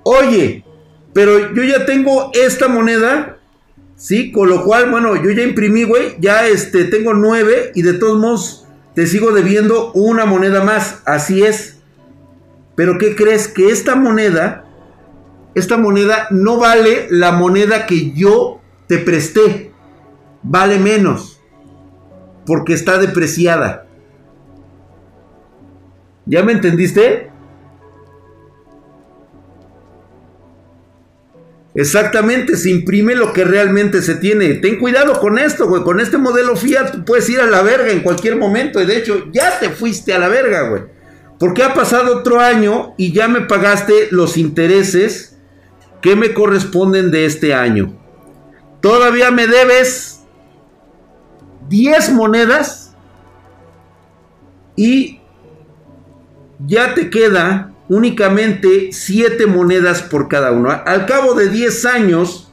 [0.04, 0.64] Oye,
[1.12, 3.38] pero yo ya tengo esta moneda,
[3.96, 4.30] ¿sí?
[4.30, 8.18] Con lo cual, bueno, yo ya imprimí, güey, ya este, tengo 9 y de todos
[8.18, 11.78] modos te sigo debiendo una moneda más, así es.
[12.76, 13.48] Pero ¿qué crees?
[13.48, 14.63] Que esta moneda
[15.54, 19.72] esta moneda no vale la moneda que yo te presté.
[20.42, 21.40] Vale menos.
[22.44, 23.86] Porque está depreciada.
[26.26, 27.30] ¿Ya me entendiste?
[31.76, 34.54] Exactamente, se imprime lo que realmente se tiene.
[34.54, 35.82] Ten cuidado con esto, güey.
[35.82, 38.80] Con este modelo Fiat puedes ir a la verga en cualquier momento.
[38.80, 40.82] Y de hecho, ya te fuiste a la verga, güey.
[41.38, 45.33] Porque ha pasado otro año y ya me pagaste los intereses
[46.04, 47.94] ¿Qué me corresponden de este año?
[48.82, 50.20] Todavía me debes
[51.70, 52.94] 10 monedas
[54.76, 55.22] y
[56.58, 60.70] ya te queda únicamente 7 monedas por cada uno.
[60.84, 62.52] Al cabo de 10 años,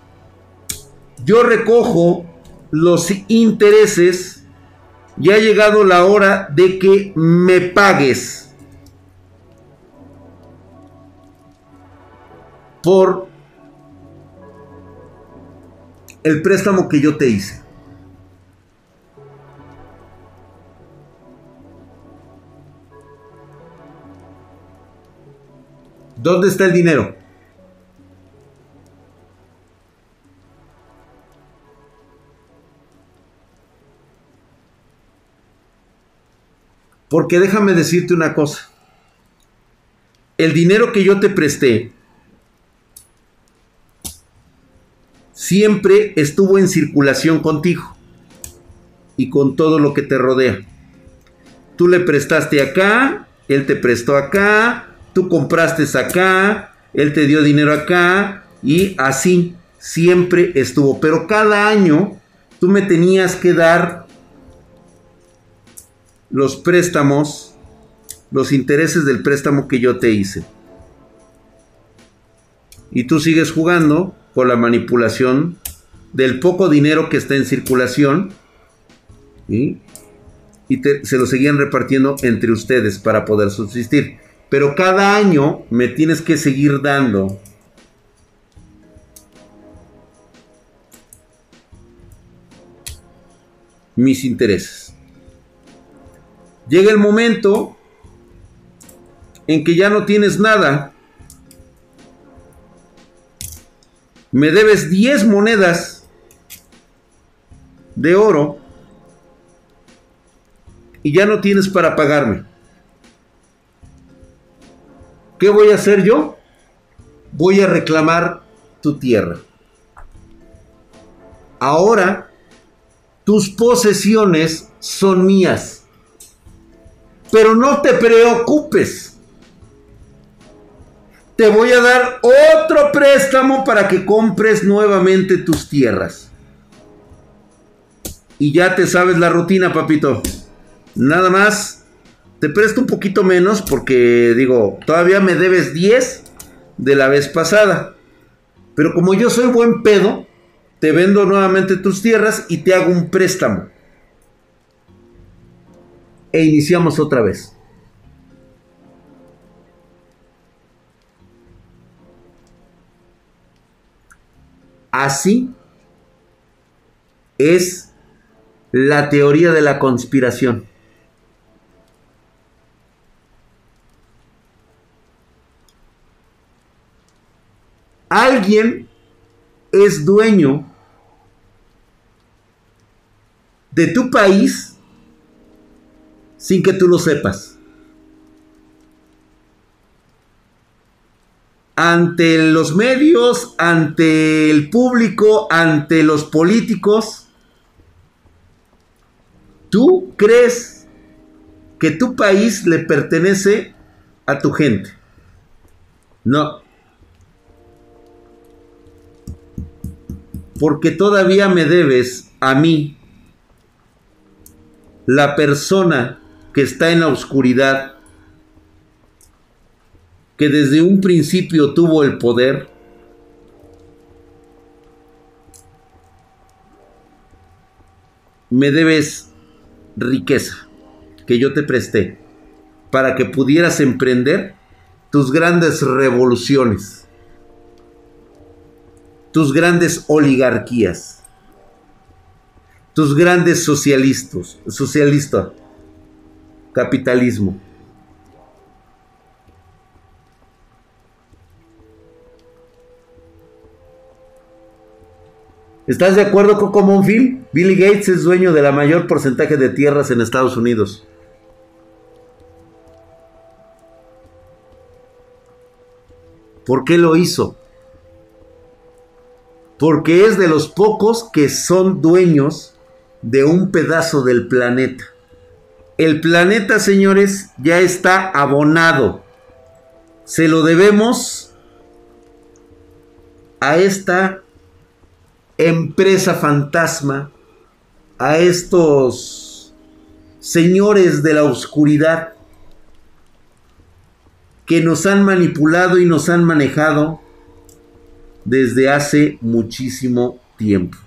[1.25, 2.25] yo recojo
[2.71, 3.11] los
[5.17, 8.41] y ha llegado la hora de que me pagues.
[12.81, 13.27] por
[16.23, 17.61] el préstamo que yo te hice.
[26.15, 27.15] ¿Dónde está el dinero?
[37.09, 38.69] Porque déjame decirte una cosa.
[40.37, 41.91] El dinero que yo te presté
[45.41, 47.95] siempre estuvo en circulación contigo
[49.17, 50.59] y con todo lo que te rodea.
[51.77, 57.73] Tú le prestaste acá, él te prestó acá, tú compraste acá, él te dio dinero
[57.73, 60.99] acá y así siempre estuvo.
[60.99, 62.19] Pero cada año
[62.59, 64.05] tú me tenías que dar
[66.29, 67.55] los préstamos,
[68.29, 70.45] los intereses del préstamo que yo te hice.
[72.91, 75.57] Y tú sigues jugando con la manipulación
[76.13, 78.31] del poco dinero que está en circulación
[79.47, 79.77] y
[81.03, 84.17] se lo seguían repartiendo entre ustedes para poder subsistir.
[84.49, 87.39] Pero cada año me tienes que seguir dando
[93.95, 94.93] mis intereses.
[96.69, 97.77] Llega el momento
[99.47, 100.90] en que ya no tienes nada.
[104.31, 106.05] Me debes 10 monedas
[107.95, 108.57] de oro
[111.03, 112.45] y ya no tienes para pagarme.
[115.39, 116.37] ¿Qué voy a hacer yo?
[117.31, 118.41] Voy a reclamar
[118.81, 119.37] tu tierra.
[121.59, 122.29] Ahora,
[123.23, 125.83] tus posesiones son mías.
[127.31, 129.10] Pero no te preocupes.
[131.35, 136.29] Te voy a dar otro préstamo para que compres nuevamente tus tierras.
[138.37, 140.21] Y ya te sabes la rutina, papito.
[140.95, 141.85] Nada más
[142.39, 146.23] te presto un poquito menos porque digo, todavía me debes 10
[146.77, 147.95] de la vez pasada.
[148.75, 150.25] Pero como yo soy buen pedo,
[150.79, 153.69] te vendo nuevamente tus tierras y te hago un préstamo.
[156.31, 157.55] E iniciamos otra vez.
[164.91, 165.53] Así
[167.37, 167.91] es
[168.71, 170.71] la teoría de la conspiración.
[178.11, 178.89] alguien
[179.71, 180.69] es dueño
[183.71, 184.75] de tu país
[186.35, 187.57] sin que tú lo sepas.
[191.83, 197.27] Ante los medios, ante el público, ante los políticos,
[199.71, 200.85] tú crees
[201.79, 203.73] que tu país le pertenece
[204.27, 204.91] a tu gente.
[206.23, 206.61] No.
[210.61, 212.95] porque todavía me debes a mí,
[215.07, 216.19] la persona
[216.53, 217.95] que está en la oscuridad,
[220.41, 222.67] que desde un principio tuvo el poder,
[228.49, 229.29] me debes
[229.95, 230.67] riqueza
[231.27, 232.17] que yo te presté
[232.89, 234.55] para que pudieras emprender
[235.11, 237.07] tus grandes revoluciones
[239.31, 241.21] tus grandes oligarquías,
[242.95, 245.53] tus grandes socialistas, socialista,
[246.73, 247.70] capitalismo.
[255.91, 257.45] ¿Estás de acuerdo, con Monfil?
[257.51, 261.05] Billy Gates es dueño de la mayor porcentaje de tierras en Estados Unidos.
[266.65, 267.57] ¿Por qué lo hizo?
[269.81, 272.75] porque es de los pocos que son dueños
[273.23, 275.05] de un pedazo del planeta.
[275.97, 279.23] El planeta, señores, ya está abonado.
[280.23, 281.55] Se lo debemos
[283.59, 284.43] a esta
[285.57, 287.31] empresa fantasma,
[288.17, 289.73] a estos
[290.39, 292.33] señores de la oscuridad
[294.67, 297.19] que nos han manipulado y nos han manejado
[298.45, 300.99] desde hace muchísimo tiempo.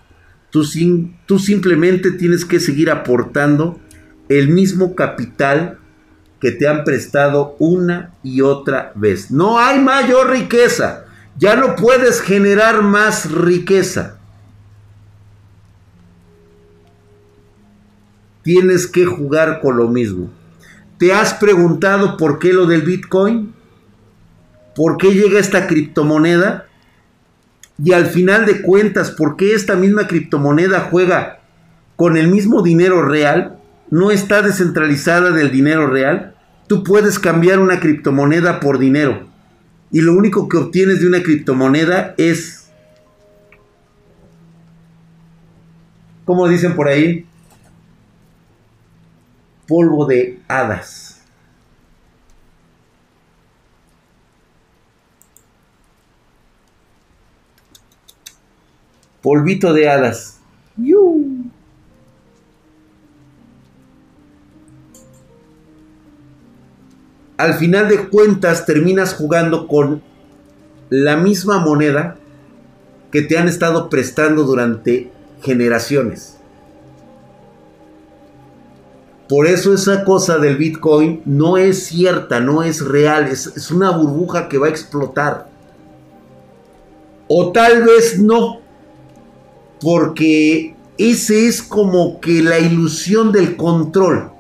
[0.51, 0.65] Tú,
[1.27, 3.79] tú simplemente tienes que seguir aportando
[4.29, 5.79] el mismo capital
[6.41, 9.31] que te han prestado una y otra vez.
[9.31, 11.07] No hay mayor riqueza
[11.39, 14.14] Ya no puedes generar más riqueza.
[18.45, 20.31] Tienes que jugar con lo mismo.
[20.99, 23.55] ¿Te has preguntado por qué lo del Bitcoin?
[24.77, 26.67] ¿Por qué llega esta criptomoneda?
[27.83, 31.41] Y al final de cuentas, ¿por qué esta misma criptomoneda juega
[31.97, 33.59] con el mismo dinero real?
[33.91, 36.35] ¿No está descentralizada del dinero real?
[36.69, 39.27] Tú puedes cambiar una criptomoneda por dinero.
[39.91, 42.69] Y lo único que obtienes de una criptomoneda es,
[46.27, 47.27] como dicen por ahí,
[49.67, 51.21] polvo de hadas.
[59.23, 60.35] Polvito de hadas.
[67.37, 70.03] Al final de cuentas terminas jugando con
[70.89, 72.17] la misma moneda
[73.11, 75.11] que te han estado prestando durante
[75.43, 76.34] generaciones.
[79.29, 83.91] Por eso esa cosa del Bitcoin no es cierta, no es real, es, es, una
[83.91, 85.49] burbuja que va a explotar.
[87.27, 88.61] O tal vez no,
[89.81, 94.31] porque ese es como que la ilusión del control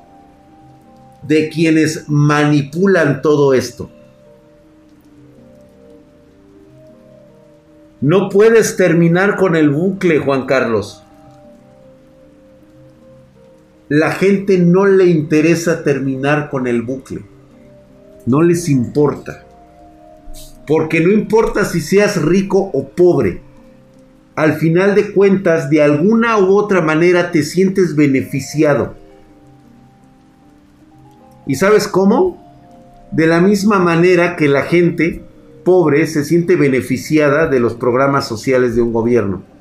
[1.22, 3.90] de quienes manipulan todo esto.
[8.02, 11.03] No puedes terminar con el bucle, Juan Carlos.
[13.96, 17.20] La gente no le interesa terminar con el bucle.
[18.26, 19.44] No les importa.
[20.66, 23.40] Porque no importa si seas rico o pobre
[24.34, 28.94] al final de cuentas, de alguna u otra manera te sientes beneficiado.
[31.46, 32.42] ¿Y sabes cómo?
[33.12, 35.22] De la misma manera que la gente
[35.64, 39.53] pobre se siente beneficiada de los programas sociales de un gobierno.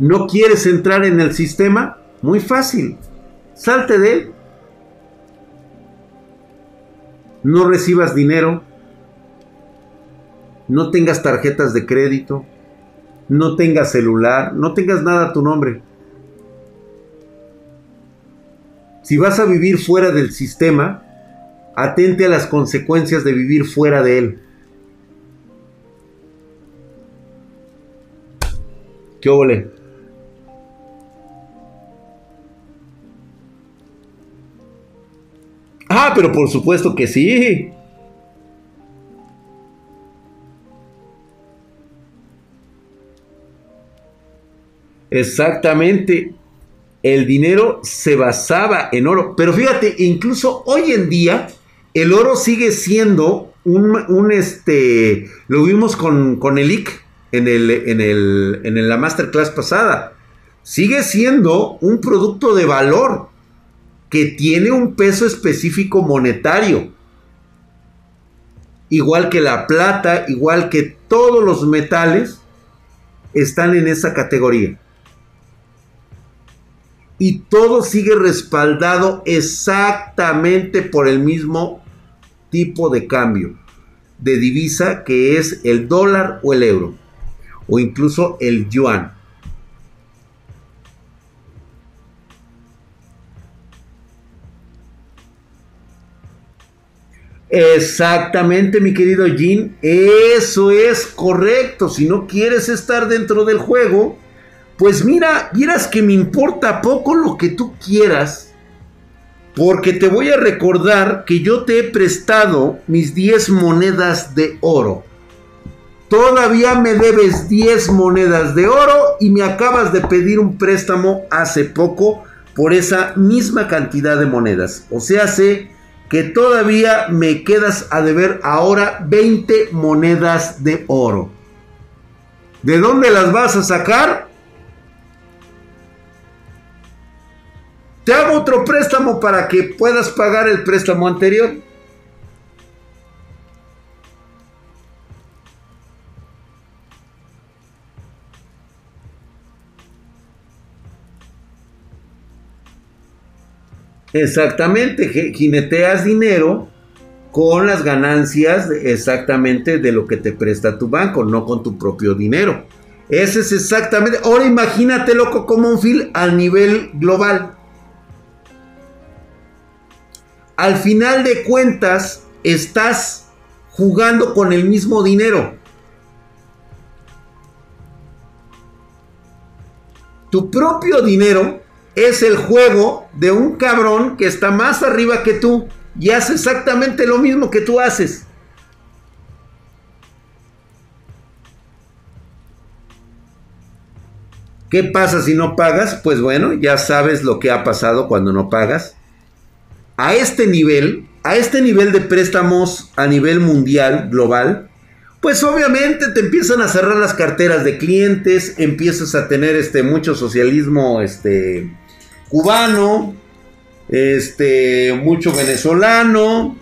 [0.00, 1.98] ¿No quieres entrar en el sistema?
[2.22, 2.98] Muy fácil.
[3.54, 4.32] Salte de él.
[7.44, 8.64] No recibas dinero
[10.70, 12.46] no tengas tarjetas de crédito,
[13.28, 15.82] no tengas celular, no tengas nada a tu nombre.
[19.02, 21.02] Si vas a vivir fuera del sistema,
[21.74, 24.38] atente a las consecuencias de vivir fuera de él.
[29.20, 29.79] ¿Qué ole?
[35.92, 37.72] Ah, pero por supuesto que sí.
[45.10, 46.32] Exactamente.
[47.02, 49.34] El dinero se basaba en oro.
[49.36, 51.48] Pero fíjate, incluso hoy en día,
[51.92, 55.28] el oro sigue siendo un, este.
[55.48, 60.12] Lo vimos con, con el IC en, el, en, el, en la masterclass pasada.
[60.62, 63.29] Sigue siendo un producto de valor
[64.10, 66.90] que tiene un peso específico monetario.
[68.88, 72.40] Igual que la plata, igual que todos los metales,
[73.32, 74.78] están en esa categoría
[77.20, 81.84] y todo sigue respaldado exactamente por el mismo
[82.48, 83.58] tipo de cambio
[84.18, 86.94] de divisa que es el dólar o el euro
[87.68, 89.12] o incluso el yuan.
[97.50, 99.76] Exactamente, mi querido Jin.
[99.82, 101.88] Eso es correcto.
[101.88, 104.16] Si no quieres estar dentro del juego,
[104.78, 108.52] pues mira, vieras que me importa poco lo que tú quieras,
[109.56, 115.04] porque te voy a recordar que yo te he prestado mis 10 monedas de oro.
[116.08, 121.64] Todavía me debes 10 monedas de oro y me acabas de pedir un préstamo hace
[121.64, 122.24] poco
[122.54, 124.86] por esa misma cantidad de monedas.
[124.90, 125.69] O sea, sé
[126.10, 131.30] que todavía me quedas a deber ahora 20 monedas de oro.
[132.62, 134.28] ¿De dónde las vas a sacar?
[138.04, 141.52] Te hago otro préstamo para que puedas pagar el préstamo anterior.
[154.12, 156.68] Exactamente, jineteas dinero
[157.30, 162.14] con las ganancias exactamente de lo que te presta tu banco, no con tu propio
[162.14, 162.64] dinero.
[163.08, 164.18] Ese es exactamente.
[164.24, 167.56] Ahora imagínate, loco, como un fil a nivel global.
[170.60, 173.28] al final de cuentas estás
[173.70, 175.54] jugando con el mismo dinero.
[180.28, 181.62] Tu propio dinero
[181.94, 185.68] es el juego de un cabrón que está más arriba que tú
[185.98, 188.26] y hace exactamente lo mismo que tú haces.
[194.70, 195.96] ¿Qué pasa si no pagas?
[195.96, 198.96] Pues bueno, ya sabes lo que ha pasado cuando no pagas.
[199.96, 204.69] A este nivel, a este nivel de préstamos a nivel mundial, global,
[205.20, 210.14] pues obviamente te empiezan a cerrar las carteras de clientes, empiezas a tener este mucho
[210.14, 211.70] socialismo este
[212.28, 213.14] cubano,
[213.88, 216.56] este mucho venezolano,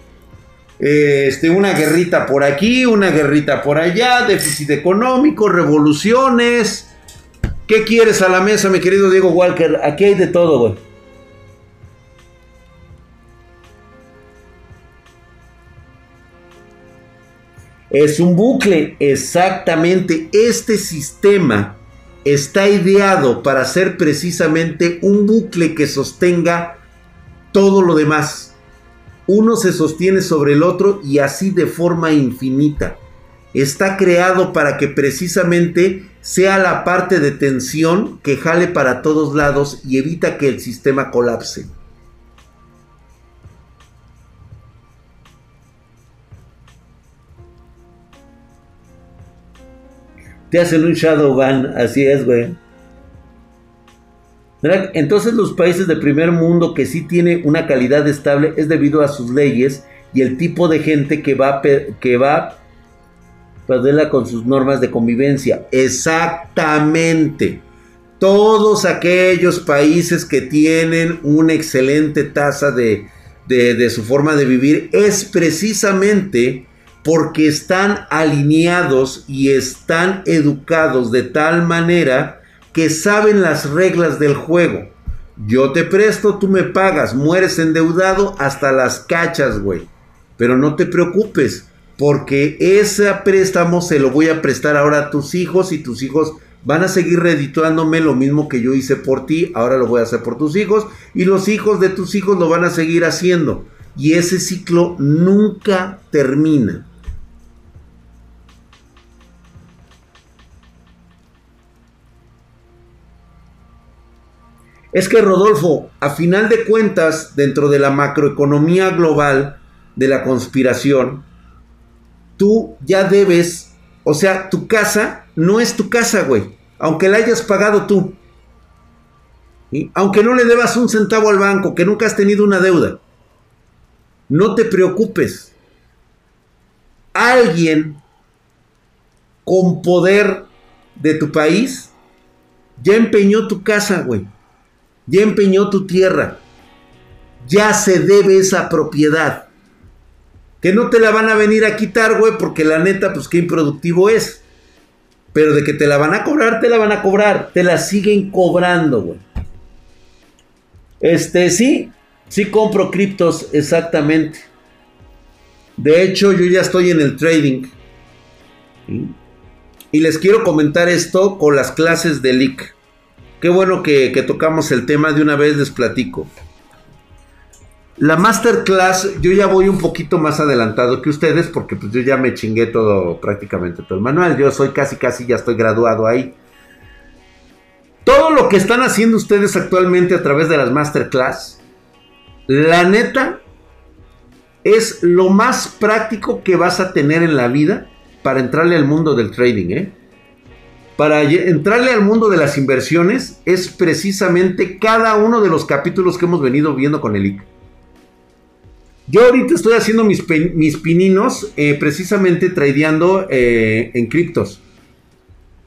[0.78, 6.86] este una guerrita por aquí, una guerrita por allá, déficit económico, revoluciones.
[7.68, 9.78] ¿Qué quieres a la mesa, mi querido Diego Walker?
[9.84, 10.87] Aquí hay de todo, güey.
[17.90, 20.28] Es un bucle, exactamente.
[20.32, 21.76] Este sistema
[22.24, 26.78] está ideado para ser precisamente un bucle que sostenga
[27.52, 28.54] todo lo demás.
[29.26, 32.98] Uno se sostiene sobre el otro y así de forma infinita.
[33.54, 39.80] Está creado para que precisamente sea la parte de tensión que jale para todos lados
[39.86, 41.66] y evita que el sistema colapse.
[50.50, 52.54] Te hacen un shadow ban, así es, güey.
[54.62, 59.08] Entonces los países del primer mundo que sí tiene una calidad estable es debido a
[59.08, 62.58] sus leyes y el tipo de gente que va, que va
[63.66, 65.66] perderla con sus normas de convivencia.
[65.70, 67.60] Exactamente.
[68.18, 73.06] Todos aquellos países que tienen una excelente tasa de,
[73.46, 76.67] de su forma de vivir es precisamente
[77.08, 82.42] porque están alineados y están educados de tal manera
[82.74, 84.90] que saben las reglas del juego.
[85.46, 89.88] Yo te presto, tú me pagas, mueres endeudado hasta las cachas, güey.
[90.36, 95.34] Pero no te preocupes, porque ese préstamo se lo voy a prestar ahora a tus
[95.34, 96.34] hijos y tus hijos
[96.66, 100.04] van a seguir redituándome lo mismo que yo hice por ti, ahora lo voy a
[100.04, 103.64] hacer por tus hijos y los hijos de tus hijos lo van a seguir haciendo.
[103.96, 106.84] Y ese ciclo nunca termina.
[114.92, 119.58] Es que Rodolfo, a final de cuentas, dentro de la macroeconomía global
[119.96, 121.24] de la conspiración,
[122.36, 123.74] tú ya debes,
[124.04, 128.14] o sea, tu casa no es tu casa, güey, aunque la hayas pagado tú.
[129.92, 132.98] Aunque no le debas un centavo al banco, que nunca has tenido una deuda.
[134.30, 135.52] No te preocupes.
[137.12, 138.00] Alguien
[139.44, 140.44] con poder
[140.94, 141.90] de tu país
[142.82, 144.26] ya empeñó tu casa, güey
[145.08, 146.38] ya empeñó tu tierra,
[147.46, 149.48] ya se debe esa propiedad.
[150.60, 153.38] Que no te la van a venir a quitar, güey, porque la neta, pues qué
[153.38, 154.42] improductivo es.
[155.32, 157.50] Pero de que te la van a cobrar, te la van a cobrar.
[157.54, 159.18] Te la siguen cobrando, güey.
[161.00, 161.92] Este, sí,
[162.28, 164.40] sí compro criptos, exactamente.
[165.76, 167.68] De hecho, yo ya estoy en el trading.
[169.92, 172.74] Y les quiero comentar esto con las clases de LIC.
[173.40, 176.26] Qué bueno que, tocamos el tema de una vez, les platico.
[177.96, 182.16] La masterclass, yo ya voy un poquito más adelantado que ustedes, porque pues yo ya
[182.16, 184.36] me chingué todo, prácticamente todo el manual.
[184.36, 186.34] Yo soy casi, casi, ya estoy graduado ahí.
[188.04, 191.60] Todo lo que están haciendo ustedes actualmente a través de las masterclass,
[192.46, 193.40] la neta,
[194.64, 197.86] es lo más práctico que vas a tener en la vida
[198.22, 199.97] para entrarle al mundo del trading, ¿eh?
[200.98, 206.24] Para entrarle al mundo de las inversiones es precisamente cada uno de los capítulos que
[206.24, 207.42] hemos venido viendo con el IC.
[209.06, 214.60] Yo ahorita estoy haciendo mis, mis pininos eh, precisamente tradeando eh, en criptos.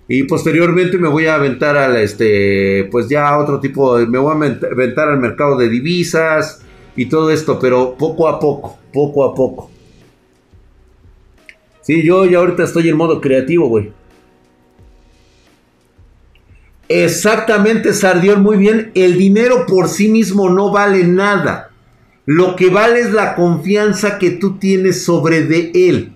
[0.09, 4.67] Y posteriormente me voy a aventar al este, pues ya otro tipo, me voy a
[4.69, 6.61] aventar al mercado de divisas
[6.97, 9.71] y todo esto, pero poco a poco, poco a poco.
[11.84, 14.01] Sí, yo ya ahorita estoy en modo creativo, güey.
[16.91, 18.91] Exactamente, Sardión, muy bien.
[18.95, 21.71] El dinero por sí mismo no vale nada.
[22.25, 26.13] Lo que vale es la confianza que tú tienes sobre de él.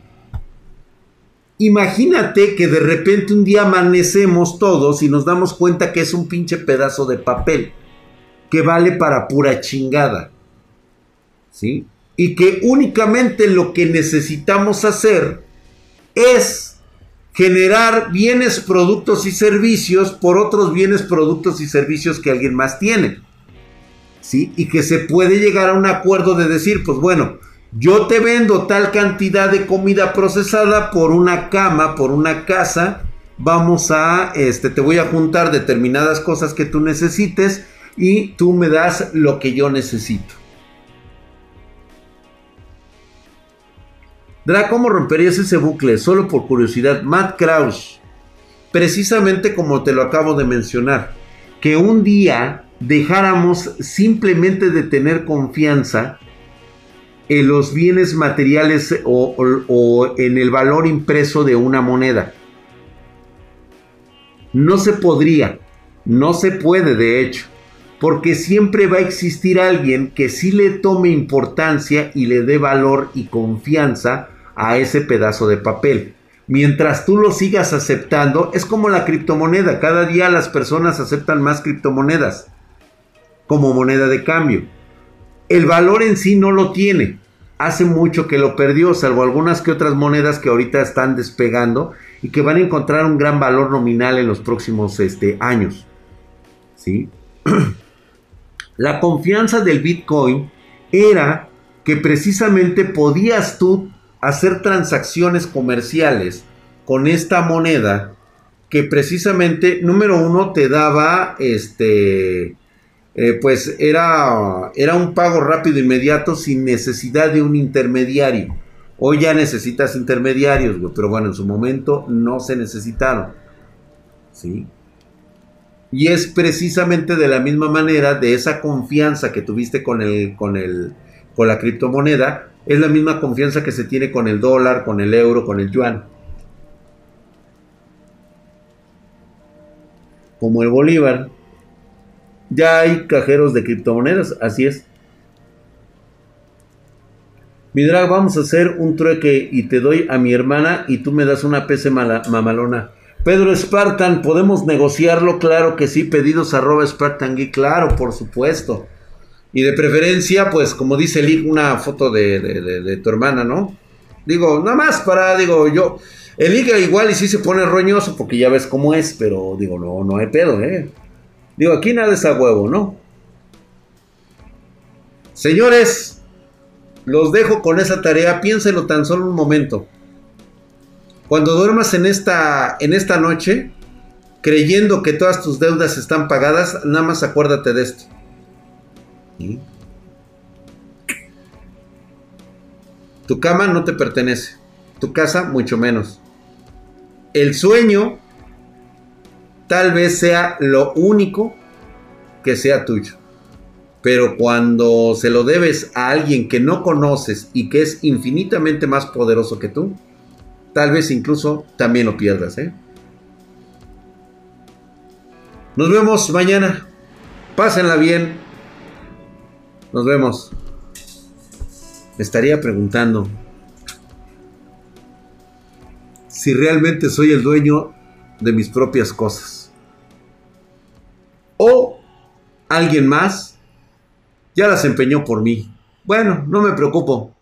[1.58, 6.28] Imagínate que de repente un día amanecemos todos y nos damos cuenta que es un
[6.28, 7.72] pinche pedazo de papel
[8.52, 10.32] que vale para pura chingada.
[11.52, 11.86] ¿Sí?
[12.18, 15.44] y que únicamente lo que necesitamos hacer
[16.14, 16.75] es
[17.36, 23.20] generar bienes, productos y servicios por otros bienes, productos y servicios que alguien más tiene.
[24.22, 24.54] ¿Sí?
[24.56, 27.38] Y que se puede llegar a un acuerdo de decir, pues bueno,
[27.78, 33.02] yo te vendo tal cantidad de comida procesada por una cama, por una casa,
[33.38, 37.66] vamos a, este, te voy a juntar determinadas cosas que tú necesites
[37.98, 40.34] y tú me das lo que yo necesito.
[44.46, 45.98] Dra, ¿cómo romperías ese bucle?
[45.98, 47.02] Solo por curiosidad.
[47.02, 48.00] Matt Krauss,
[48.72, 51.16] precisamente como te lo acabo de mencionar,
[51.60, 56.20] que un día dejáramos simplemente de tener confianza
[57.28, 59.36] en los bienes materiales o,
[59.68, 62.36] o en el valor impreso de una moneda.
[64.54, 65.58] No se podría,
[66.06, 67.48] no se puede de hecho,
[68.00, 73.10] porque siempre va a existir alguien que sí le tome importancia y le dé valor
[73.16, 76.16] y confianza a ese pedazo de papel.
[76.48, 79.80] Mientras tú lo sigas aceptando, es como la criptomoneda.
[79.80, 82.48] Cada día las personas aceptan más criptomonedas
[83.48, 84.64] como moneda de cambio.
[85.50, 87.20] El valor en sí no lo tiene.
[87.58, 92.30] Hace mucho que lo perdió, salvo algunas que otras monedas que ahorita están despegando y
[92.30, 95.86] que van a encontrar un gran valor nominal en los próximos este, años.
[96.76, 97.10] ¿Sí?
[98.78, 100.52] la confianza del Bitcoin
[100.92, 101.50] era
[101.84, 103.90] que precisamente podías tú
[104.22, 106.44] hacer transacciones comerciales
[106.86, 108.14] con esta moneda
[108.70, 112.56] que precisamente, número uno, te daba este,
[113.16, 118.56] eh, pues era, era un pago rápido, inmediato, sin necesidad de un intermediario.
[118.98, 123.34] Hoy ya necesitas intermediarios, pero bueno, en su momento no se necesitaron.
[124.32, 124.68] ¿Sí?
[125.92, 130.58] Y es precisamente de la misma manera, de esa confianza que tuviste con, el, con,
[130.58, 130.94] el,
[131.36, 135.14] con la criptomoneda, es la misma confianza que se tiene con el dólar, con el
[135.14, 136.06] euro, con el yuan.
[140.40, 141.30] Como el bolívar.
[142.50, 144.86] Ya hay cajeros de criptomonedas, así es.
[147.74, 151.12] Mi drag, vamos a hacer un trueque y te doy a mi hermana y tú
[151.12, 152.92] me das una PC mamalona.
[153.26, 155.40] Pedro Spartan, ¿podemos negociarlo?
[155.40, 158.88] Claro que sí, pedidos arroba Spartan claro, por supuesto.
[159.56, 163.74] Y de preferencia, pues como dice Lig, una foto de, tu hermana, ¿no?
[164.26, 165.98] Digo, nada más para, digo, yo.
[166.38, 169.80] El Lig igual y sí se pone roñoso porque ya ves cómo es, pero digo,
[169.80, 170.90] no, no hay pedo, ¿eh?
[171.56, 172.98] Digo, aquí nada es a huevo, ¿no?
[175.32, 176.20] Señores,
[177.06, 179.88] los dejo con esa tarea, piénselo tan solo un momento.
[181.30, 183.72] Cuando duermas en esta, en esta noche,
[184.42, 188.15] creyendo que todas tus deudas están pagadas, nada más acuérdate de esto.
[193.28, 194.56] Tu cama no te pertenece.
[195.00, 196.20] Tu casa mucho menos.
[197.34, 198.20] El sueño
[199.68, 201.56] tal vez sea lo único
[202.44, 203.16] que sea tuyo.
[204.02, 209.08] Pero cuando se lo debes a alguien que no conoces y que es infinitamente más
[209.08, 209.96] poderoso que tú,
[210.74, 212.58] tal vez incluso también lo pierdas.
[212.60, 212.72] ¿eh?
[215.76, 216.86] Nos vemos mañana.
[217.56, 218.45] Pásenla bien.
[219.96, 220.52] Nos vemos.
[222.18, 223.30] Me estaría preguntando
[226.28, 227.94] si realmente soy el dueño
[228.42, 229.72] de mis propias cosas.
[231.56, 231.98] O
[232.68, 233.58] alguien más
[234.54, 235.74] ya las empeñó por mí.
[236.04, 237.34] Bueno, no me preocupo.